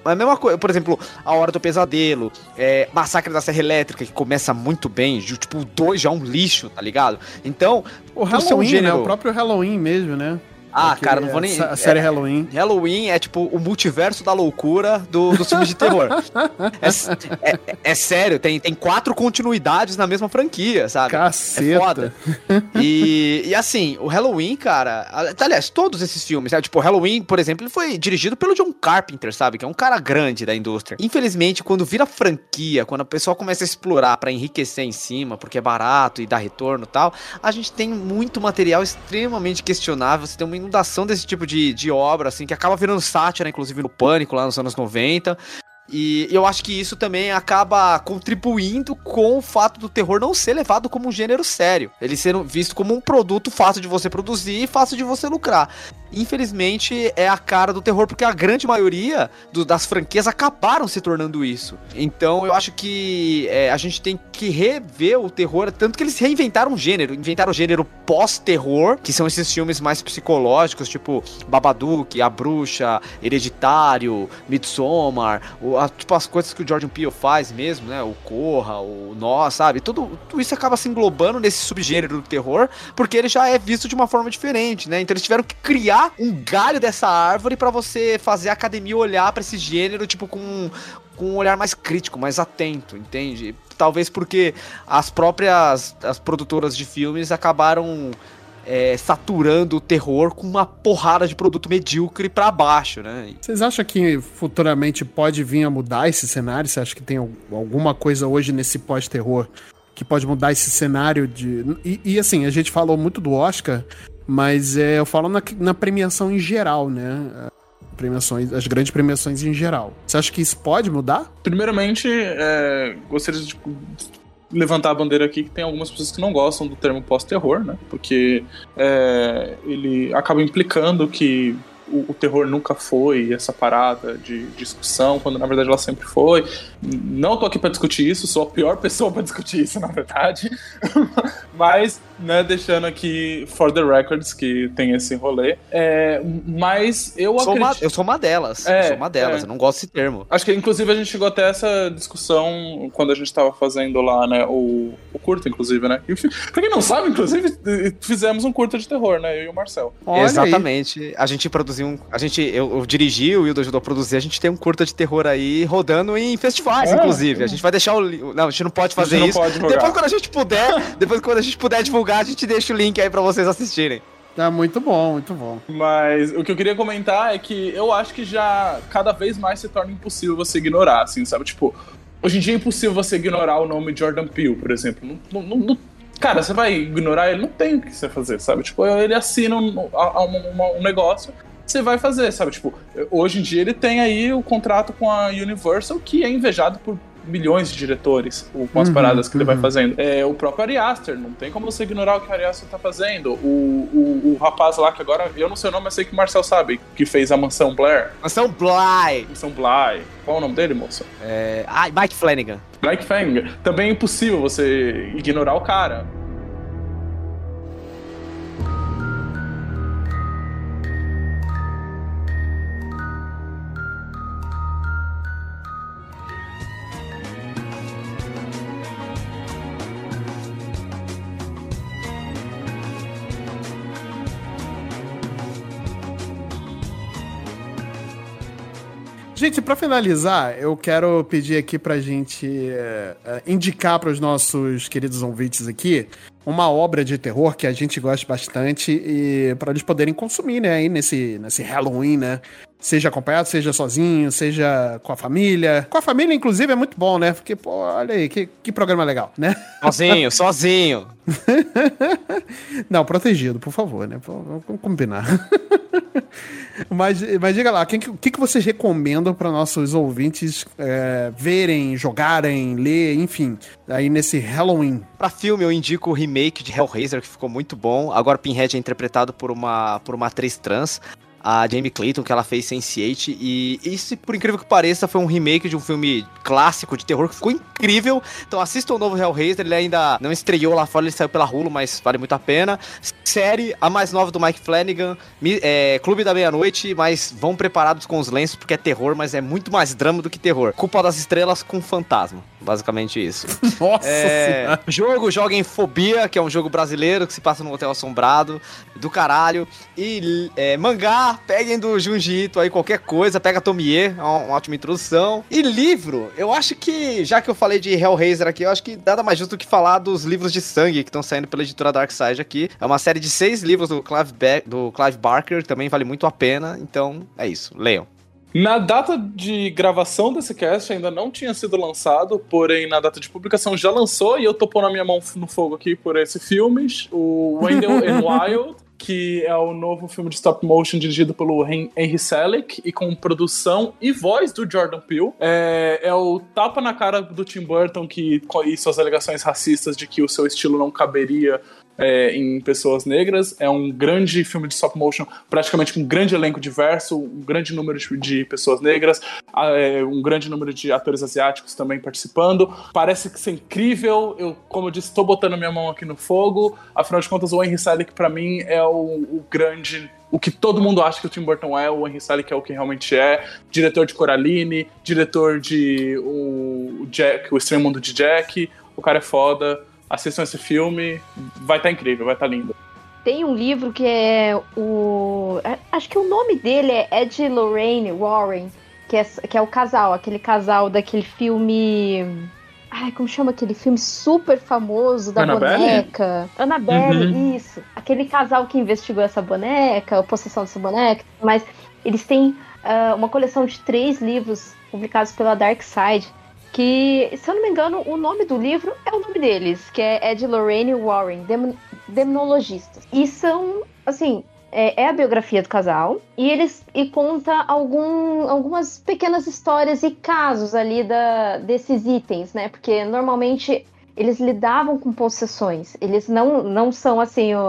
[0.03, 4.05] Mas a mesma coisa, por exemplo, A Hora do Pesadelo, é, Massacre da Serra Elétrica,
[4.05, 7.19] que começa muito bem, tipo, o 2 já é um lixo, tá ligado?
[7.43, 7.83] Então,
[8.15, 8.69] O ser um Halloween, né?
[8.71, 10.39] gênero- O próprio Halloween mesmo, né?
[10.79, 11.59] Ah, Aquele- cara, não vou nem.
[11.61, 12.47] A série é- Halloween.
[12.53, 16.07] Halloween é tipo o multiverso da loucura do, dos filmes de terror.
[16.81, 21.11] é, é- é sério, tem, tem quatro continuidades na mesma franquia, sabe?
[21.11, 21.69] Caceta.
[21.69, 22.13] É foda.
[22.75, 25.07] E, e assim, o Halloween, cara.
[25.39, 26.63] Aliás, todos esses filmes, sabe?
[26.63, 29.57] Tipo, Halloween, por exemplo, ele foi dirigido pelo John Carpenter, sabe?
[29.57, 30.97] Que é um cara grande da indústria.
[30.99, 35.57] Infelizmente, quando vira franquia, quando a pessoa começa a explorar pra enriquecer em cima, porque
[35.57, 40.25] é barato e dá retorno e tal, a gente tem muito material extremamente questionável.
[40.27, 43.81] Você tem uma inundação desse tipo de, de obra, assim, que acaba virando sátira, inclusive
[43.81, 45.37] no Pânico, lá nos anos 90.
[45.91, 50.53] E eu acho que isso também acaba contribuindo com o fato do terror não ser
[50.53, 51.91] levado como um gênero sério.
[51.99, 55.69] Ele ser visto como um produto fácil de você produzir e fácil de você lucrar.
[56.11, 61.01] Infelizmente, é a cara do terror, porque a grande maioria do- das franquias acabaram se
[61.01, 61.77] tornando isso.
[61.95, 66.17] Então, eu acho que é, a gente tem que rever o terror, tanto que eles
[66.17, 72.21] reinventaram um gênero, inventaram o gênero pós-terror, que são esses filmes mais psicológicos, tipo Babadook,
[72.21, 77.87] A Bruxa, Hereditário, Midsommar, o- a- tipo as coisas que o Jordan Peele faz mesmo,
[77.87, 78.01] né?
[78.01, 79.79] O Corra, o Nó, sabe?
[79.81, 83.87] Tudo, tudo isso acaba se englobando nesse subgênero do terror, porque ele já é visto
[83.87, 85.01] de uma forma diferente, né?
[85.01, 89.31] Então eles tiveram que criar um galho dessa árvore pra você fazer a academia olhar
[89.31, 90.69] pra esse gênero, tipo, com,
[91.15, 93.55] com um olhar mais crítico, mais atento, entende?
[93.77, 94.53] Talvez porque
[94.85, 98.11] as próprias as produtoras de filmes acabaram
[98.65, 103.33] é, saturando o terror com uma porrada de produto medíocre pra baixo, né?
[103.41, 106.69] Vocês acham que futuramente pode vir a mudar esse cenário?
[106.69, 109.47] Você acha que tem al- alguma coisa hoje nesse pós-terror
[109.95, 111.77] que pode mudar esse cenário de.
[111.83, 113.83] E, e, assim, a gente falou muito do Oscar,
[114.29, 117.49] mas é, eu falo na, na premiação em geral, né?
[117.97, 119.91] Premiações, as grandes premiações em geral.
[120.05, 121.33] Você acha que isso pode mudar?
[121.41, 123.75] Primeiramente, é, gostaria de tipo,
[124.51, 127.75] levantar a bandeira aqui que tem algumas pessoas que não gostam do termo pós-terror, né?
[127.89, 128.43] Porque
[128.77, 131.57] é, ele acaba implicando que
[131.91, 136.45] o, o terror nunca foi essa parada de discussão, quando na verdade ela sempre foi.
[136.83, 140.49] Não tô aqui pra discutir isso, sou a pior pessoa pra discutir isso, na verdade.
[141.57, 145.57] mas, né, deixando aqui for the records que tem esse rolê.
[145.71, 147.83] É, mas eu Sou uma- acredito.
[147.83, 148.65] eu sou uma delas.
[148.67, 149.41] É, eu sou uma delas.
[149.41, 149.43] é.
[149.43, 150.25] Eu não gosto desse termo.
[150.29, 154.27] Acho que inclusive a gente chegou até essa discussão quando a gente tava fazendo lá,
[154.27, 156.01] né, o, o curto, inclusive, né?
[156.07, 157.57] E, pra quem não sabe, inclusive,
[158.01, 159.37] fizemos um curto de terror, né?
[159.39, 159.93] Eu e o Marcel.
[160.05, 160.25] Olha aí.
[160.25, 161.13] Exatamente.
[161.17, 161.99] A gente produziu um.
[162.11, 162.41] A gente.
[162.41, 164.15] Eu, eu dirigi, o Wildo ajudou a produzir.
[164.17, 167.43] A gente tem um curta de terror aí rodando em festivais, É, inclusive.
[167.43, 168.33] A gente vai deixar o.
[168.33, 169.37] Não, a gente não pode fazer não isso.
[169.39, 172.73] pode depois, quando a gente puder, depois quando a gente puder divulgar, a gente deixa
[172.73, 174.01] o link aí pra vocês assistirem.
[174.35, 175.59] Tá muito bom, muito bom.
[175.67, 179.59] Mas o que eu queria comentar é que eu acho que já cada vez mais
[179.59, 181.43] se torna impossível você ignorar, assim, sabe?
[181.43, 181.73] Tipo,
[182.21, 185.17] hoje em dia é impossível você ignorar o nome Jordan Peele, por exemplo.
[185.31, 185.77] Não- não- não-
[186.19, 187.41] cara, você vai ignorar ele?
[187.41, 188.63] Não tem o que você fazer, sabe?
[188.63, 191.33] Tipo, ele assina um, uma- um negócio,
[191.65, 192.51] você vai fazer, sabe?
[192.51, 192.73] Tipo,
[193.11, 196.97] hoje em dia ele tem aí o contrato com a Universal, que é invejado por
[197.25, 199.61] milhões de diretores o- com as Uhum, paradas que ele vai uhum.
[199.61, 199.95] fazendo.
[199.99, 202.67] É, o próprio Ari Aster, não tem como você ignorar o que o Ari Aster
[202.69, 203.33] tá fazendo.
[203.33, 206.13] O, o, o rapaz lá, que agora, eu não sei o nome, mas sei que
[206.13, 208.11] o Marcel sabe, que fez a Mansão Blair.
[208.21, 209.25] Mansão Bly.
[209.29, 210.01] Mansão Bly.
[210.25, 211.05] Qual é o nome dele, moça?
[211.23, 211.63] É...
[211.67, 212.59] Ai, Mike Flanagan.
[212.81, 213.43] Mike Fang.
[213.63, 216.05] Também é impossível você ignorar o cara.
[239.49, 243.15] Gente, pra finalizar, eu quero pedir aqui pra gente é,
[243.47, 246.07] indicar pros nossos queridos ouvintes aqui
[246.45, 250.73] uma obra de terror que a gente gosta bastante e para eles poderem consumir, né,
[250.73, 252.41] aí nesse, nesse Halloween, né?
[252.79, 255.85] Seja acompanhado, seja sozinho, seja com a família.
[255.89, 257.33] Com a família, inclusive, é muito bom, né?
[257.33, 259.55] Porque, pô, olha aí, que, que programa legal, né?
[259.81, 261.07] Sozinho, sozinho.
[262.89, 264.17] Não, protegido, por favor, né?
[264.23, 265.49] Vamos combinar.
[266.89, 271.95] mas, mas diga lá, o que, que, que vocês recomendam para nossos ouvintes é, verem,
[271.97, 273.57] jogarem, ler, enfim,
[273.87, 275.01] aí nesse Halloween?
[275.17, 278.11] Pra filme, eu indico o remake de Hellraiser, que ficou muito bom.
[278.11, 281.01] Agora Pinhead é interpretado por uma, por uma atriz trans.
[281.41, 283.35] A Jamie Clayton, que ela fez Sense8.
[283.39, 287.29] E isso, por incrível que pareça, foi um remake de um filme clássico de terror
[287.29, 288.21] que ficou incrível.
[288.47, 289.65] Então assista o novo Hellraiser.
[289.65, 292.79] Ele ainda não estreou lá fora, ele saiu pela Hulu, mas vale muito a pena.
[293.23, 295.17] Série, a mais nova do Mike Flanagan.
[295.61, 299.41] É, Clube da Meia-Noite, mas vão preparados com os lenços, porque é terror, mas é
[299.41, 300.73] muito mais drama do que terror.
[300.73, 302.43] Culpa das Estrelas com fantasma.
[302.61, 303.47] Basicamente isso.
[303.79, 307.91] Nossa É, jogo, joguem Fobia, que é um jogo brasileiro que se passa num hotel
[307.91, 308.61] assombrado,
[308.95, 309.67] do caralho.
[309.97, 315.43] E é, mangá, peguem do Junji aí qualquer coisa, pega Tomie, é uma, ótima introdução.
[315.49, 318.99] E livro, eu acho que, já que eu falei de Hellraiser aqui, eu acho que
[319.05, 321.91] nada mais justo do que falar dos livros de sangue que estão saindo pela editora
[321.91, 322.69] Dark Side aqui.
[322.79, 326.03] É uma série de seis livros do Clive, Ba- do Clive Barker, que também vale
[326.03, 326.77] muito a pena.
[326.81, 328.05] Então, é isso, leiam.
[328.53, 333.29] Na data de gravação desse cast ainda não tinha sido lançado, porém na data de
[333.29, 336.39] publicação já lançou e eu tô pondo a minha mão no fogo aqui por esse
[336.39, 341.65] filme, o Wendell and Wild, que é o novo filme de stop motion dirigido pelo
[341.65, 345.31] Hen- Henry Selick e com produção e voz do Jordan Peele.
[345.39, 350.05] É, é o tapa na cara do Tim Burton que e suas alegações racistas de
[350.05, 351.61] que o seu estilo não caberia
[351.99, 353.55] é, em pessoas negras.
[353.59, 357.73] É um grande filme de stop motion, praticamente com um grande elenco diverso, um grande
[357.75, 359.21] número de, de pessoas negras,
[359.55, 362.73] é, um grande número de atores asiáticos também participando.
[362.93, 364.35] Parece que isso é incrível.
[364.39, 366.77] Eu, como eu disse, estou botando minha mão aqui no fogo.
[366.95, 370.79] Afinal de contas, o Henry Selick, para mim, é o, o grande o que todo
[370.79, 373.43] mundo acha que o Tim Burton é, o Henry Selick é o que realmente é.
[373.71, 378.69] Diretor de Coraline, diretor de o Jack, o Estranho Mundo de Jack.
[378.95, 379.81] O cara é foda.
[380.09, 381.21] Assistam esse filme,
[381.57, 382.75] vai estar incrível, vai estar lindo.
[383.23, 385.59] Tem um livro que é o.
[385.63, 388.71] é- Acho que o nome dele é Ed Lorraine Warren,
[389.07, 392.49] que é, que é o casal, aquele casal daquele filme.
[392.89, 395.77] Ai, como chama aquele filme super famoso da Annabelle?
[395.77, 396.49] boneca?
[396.57, 397.83] Annabelle, isso.
[397.95, 401.63] Aquele casal que investigou essa boneca, a possessão dessa boneca, mas
[402.03, 406.27] eles têm ah, uma coleção de três livros publicados pela Dark Side.
[406.79, 410.01] Que, se eu não me engano, o nome do livro é o nome deles, que
[410.01, 411.75] é Ed Lorraine Warren, Demon-
[412.07, 413.05] Demonologistas.
[413.11, 418.97] E são, assim, é, é a biografia do casal e eles e conta algum, algumas
[418.97, 422.69] pequenas histórias e casos ali da, desses itens, né?
[422.69, 423.85] Porque normalmente
[424.19, 425.95] eles lidavam com possessões.
[426.01, 427.59] Eles não, não são assim o-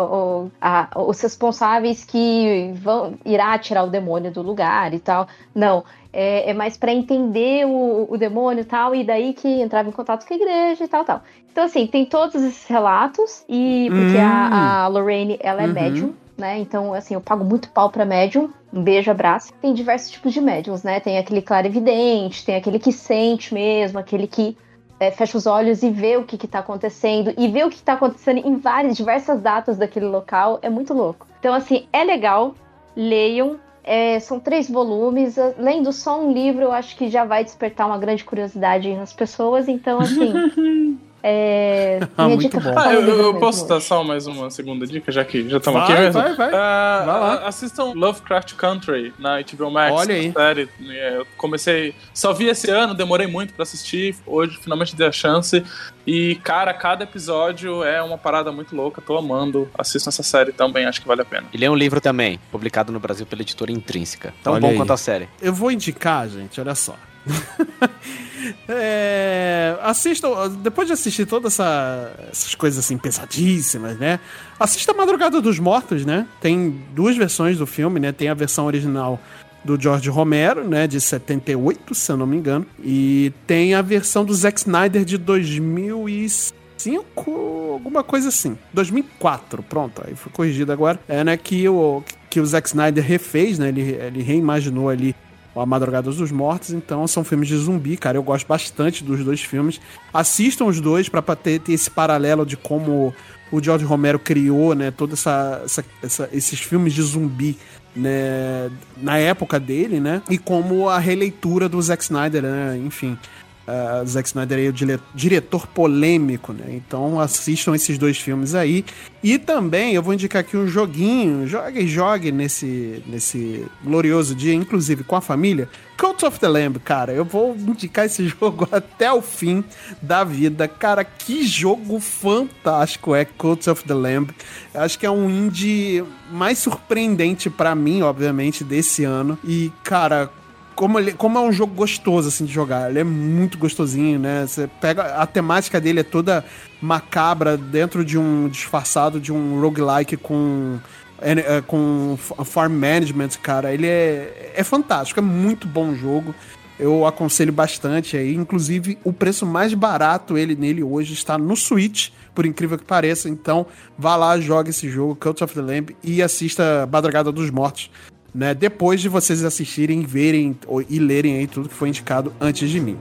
[0.46, 5.28] o- a- os responsáveis que vão irá tirar o demônio do lugar e tal.
[5.54, 5.84] Não.
[6.12, 9.92] É, é mais para entender o, o demônio e tal, e daí que entrava em
[9.92, 11.22] contato com a igreja e tal, tal.
[11.52, 14.24] Então, assim, tem todos esses relatos, e porque Hum.
[14.24, 15.72] a, a Lorraine, ela é Uhum.
[15.72, 16.58] médium, né?
[16.58, 18.50] Então, assim, eu pago muito pau pra médium.
[18.72, 19.52] Um beijo, abraço.
[19.62, 20.98] Tem diversos tipos de médiums, né?
[20.98, 24.56] Tem aquele clarividente, tem aquele que sente mesmo, aquele que
[25.00, 27.32] é, fecha os olhos e vê o que, que tá acontecendo.
[27.38, 30.58] E vê o que tá acontecendo em várias, diversas datas daquele local.
[30.60, 31.26] É muito louco.
[31.40, 32.54] Então, assim, é legal.
[32.94, 33.58] Leiam.
[33.82, 35.36] É, são três volumes.
[35.56, 39.68] Lendo só um livro, eu acho que já vai despertar uma grande curiosidade nas pessoas.
[39.68, 41.00] Então, assim.
[41.22, 42.78] É, Ah, minha muito dica bom.
[42.78, 45.92] Ah, eu, eu posso dar só mais uma segunda dica, já que já estamos aqui
[45.92, 46.20] mesmo?
[46.20, 46.50] vai, vai.
[46.54, 47.46] Ah, Vai lá.
[47.46, 49.92] Assistam Lovecraft Country na HBO Max.
[49.94, 50.32] Olha aí.
[50.32, 50.68] Série.
[50.88, 51.94] É, Eu comecei.
[52.14, 54.16] Só vi esse ano, demorei muito pra assistir.
[54.26, 55.62] Hoje finalmente dei a chance.
[56.06, 59.00] E, cara, cada episódio é uma parada muito louca.
[59.02, 59.68] Tô amando.
[59.76, 61.46] Assistam essa série também, acho que vale a pena.
[61.52, 64.32] E lê um livro também, publicado no Brasil pela editora Intrínseca.
[64.42, 64.76] Tão Olha bom aí.
[64.76, 65.28] quanto a série.
[65.40, 66.96] Eu vou indicar, gente, olha só.
[68.68, 74.20] É, assistam, depois de assistir todas essa- essas coisas assim pesadíssimas, né?
[74.58, 76.26] Assista a Madrugada dos Mortos, né?
[76.40, 78.12] Tem duas versões do filme, né?
[78.12, 79.20] Tem a versão original
[79.64, 80.86] do George Romero, né?
[80.86, 82.66] De 78, se eu não me engano.
[82.82, 88.56] E tem a versão do Zack Snyder de 2005, alguma coisa assim.
[88.72, 90.98] 2004, pronto, aí foi corrigido agora.
[91.08, 91.36] É, né?
[91.36, 93.68] Que o, que o Zack Snyder refez, né?
[93.68, 95.14] Ele, ele reimaginou ali
[95.56, 98.16] a Madrugada dos Mortos, então são filmes de zumbi, cara.
[98.16, 99.80] Eu gosto bastante dos dois filmes.
[100.14, 103.14] Assistam os dois pra ter, ter esse paralelo de como
[103.52, 107.58] o George Romero criou, né, toda essa, essa- essa- esses filmes de zumbi,
[107.96, 113.18] né, na época dele, né, e como a releitura do Zack Snyder, né, enfim.
[113.70, 116.64] Uh, Zack Snyder é o dire- diretor polêmico, né?
[116.70, 118.84] Então assistam esses dois filmes aí.
[119.22, 121.46] E também eu vou indicar aqui um joguinho.
[121.46, 125.68] Jogue, jogue nesse, nesse glorioso dia, inclusive com a família.
[125.96, 127.12] Cult of the Lamb, cara.
[127.12, 129.62] Eu vou indicar esse jogo até o fim
[130.02, 130.66] da vida.
[130.66, 134.30] Cara, que jogo fantástico é Cult of the Lamb.
[134.74, 136.02] Acho que é um indie
[136.32, 139.38] mais surpreendente pra mim, obviamente, desse ano.
[139.44, 140.30] E, cara,
[140.74, 142.90] como, ele, como é um jogo gostoso, assim, de jogar.
[142.90, 144.46] Ele é muito gostosinho, né?
[144.46, 145.16] Você pega...
[145.16, 146.44] A temática dele é toda
[146.80, 148.48] macabra dentro de um...
[148.48, 150.78] Disfarçado de um roguelike com...
[151.20, 153.72] é, é, Com fa- farm management, cara.
[153.72, 155.20] Ele é, é fantástico.
[155.20, 156.34] É muito bom jogo.
[156.78, 158.34] Eu aconselho bastante aí.
[158.34, 163.28] Inclusive, o preço mais barato ele nele hoje está no Switch, por incrível que pareça.
[163.28, 163.66] Então,
[163.98, 167.90] vá lá, jogue esse jogo, Cult of the Lamb, e assista Badragada dos Mortos,
[168.34, 168.54] né?
[168.54, 170.56] Depois de vocês assistirem, verem
[170.88, 172.96] e lerem aí tudo que foi indicado antes de mim.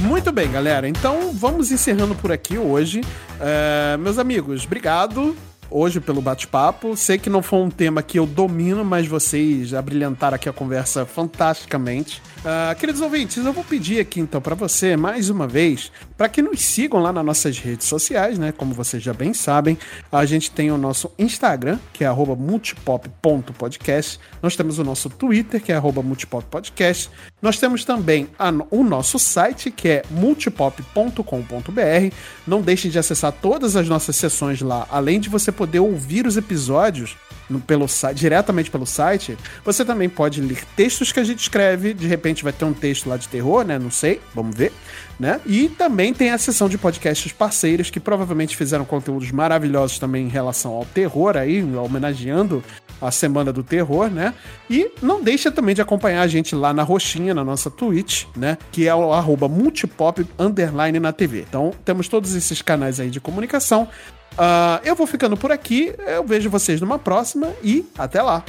[0.00, 0.88] Muito bem, galera.
[0.88, 3.02] Então vamos encerrando por aqui hoje.
[3.40, 5.36] É, meus amigos, obrigado
[5.72, 6.96] hoje pelo bate-papo.
[6.96, 11.06] Sei que não foi um tema que eu domino, mas vocês abrilhantaram aqui a conversa
[11.06, 12.22] fantasticamente.
[12.44, 16.42] Ah, queridos ouvintes, eu vou pedir aqui então para você, mais uma vez, para que
[16.42, 18.50] nos sigam lá nas nossas redes sociais, né?
[18.50, 19.78] Como vocês já bem sabem,
[20.10, 24.18] a gente tem o nosso Instagram, que é multipop.podcast.
[24.42, 27.10] Nós temos o nosso Twitter, que é multipoppodcast.
[27.40, 32.14] Nós temos também a o nosso site, que é multipop.com.br.
[32.44, 36.36] Não deixem de acessar todas as nossas sessões lá, além de você poder ouvir os
[36.36, 37.16] episódios
[37.48, 41.92] no- pelo diretamente pelo site, você também pode ler textos que a gente escreve.
[41.94, 43.78] De repente vai ter um texto lá de terror, né?
[43.78, 44.72] Não sei, vamos ver,
[45.18, 45.40] né?
[45.46, 50.30] E também tem a seção de podcasts parceiros que provavelmente fizeram conteúdos maravilhosos também em
[50.30, 52.62] relação ao terror aí, homenageando
[53.00, 54.32] a Semana do Terror, né?
[54.70, 58.56] E não deixa também de acompanhar a gente lá na roxinha, na nossa Twitch, né?
[58.70, 61.44] Que é o arroba multipop underline na TV.
[61.48, 63.88] Então temos todos esses canais aí de comunicação.
[64.36, 68.44] Ah, eu vou ficando por aqui, eu vejo vocês numa próxima e até lá!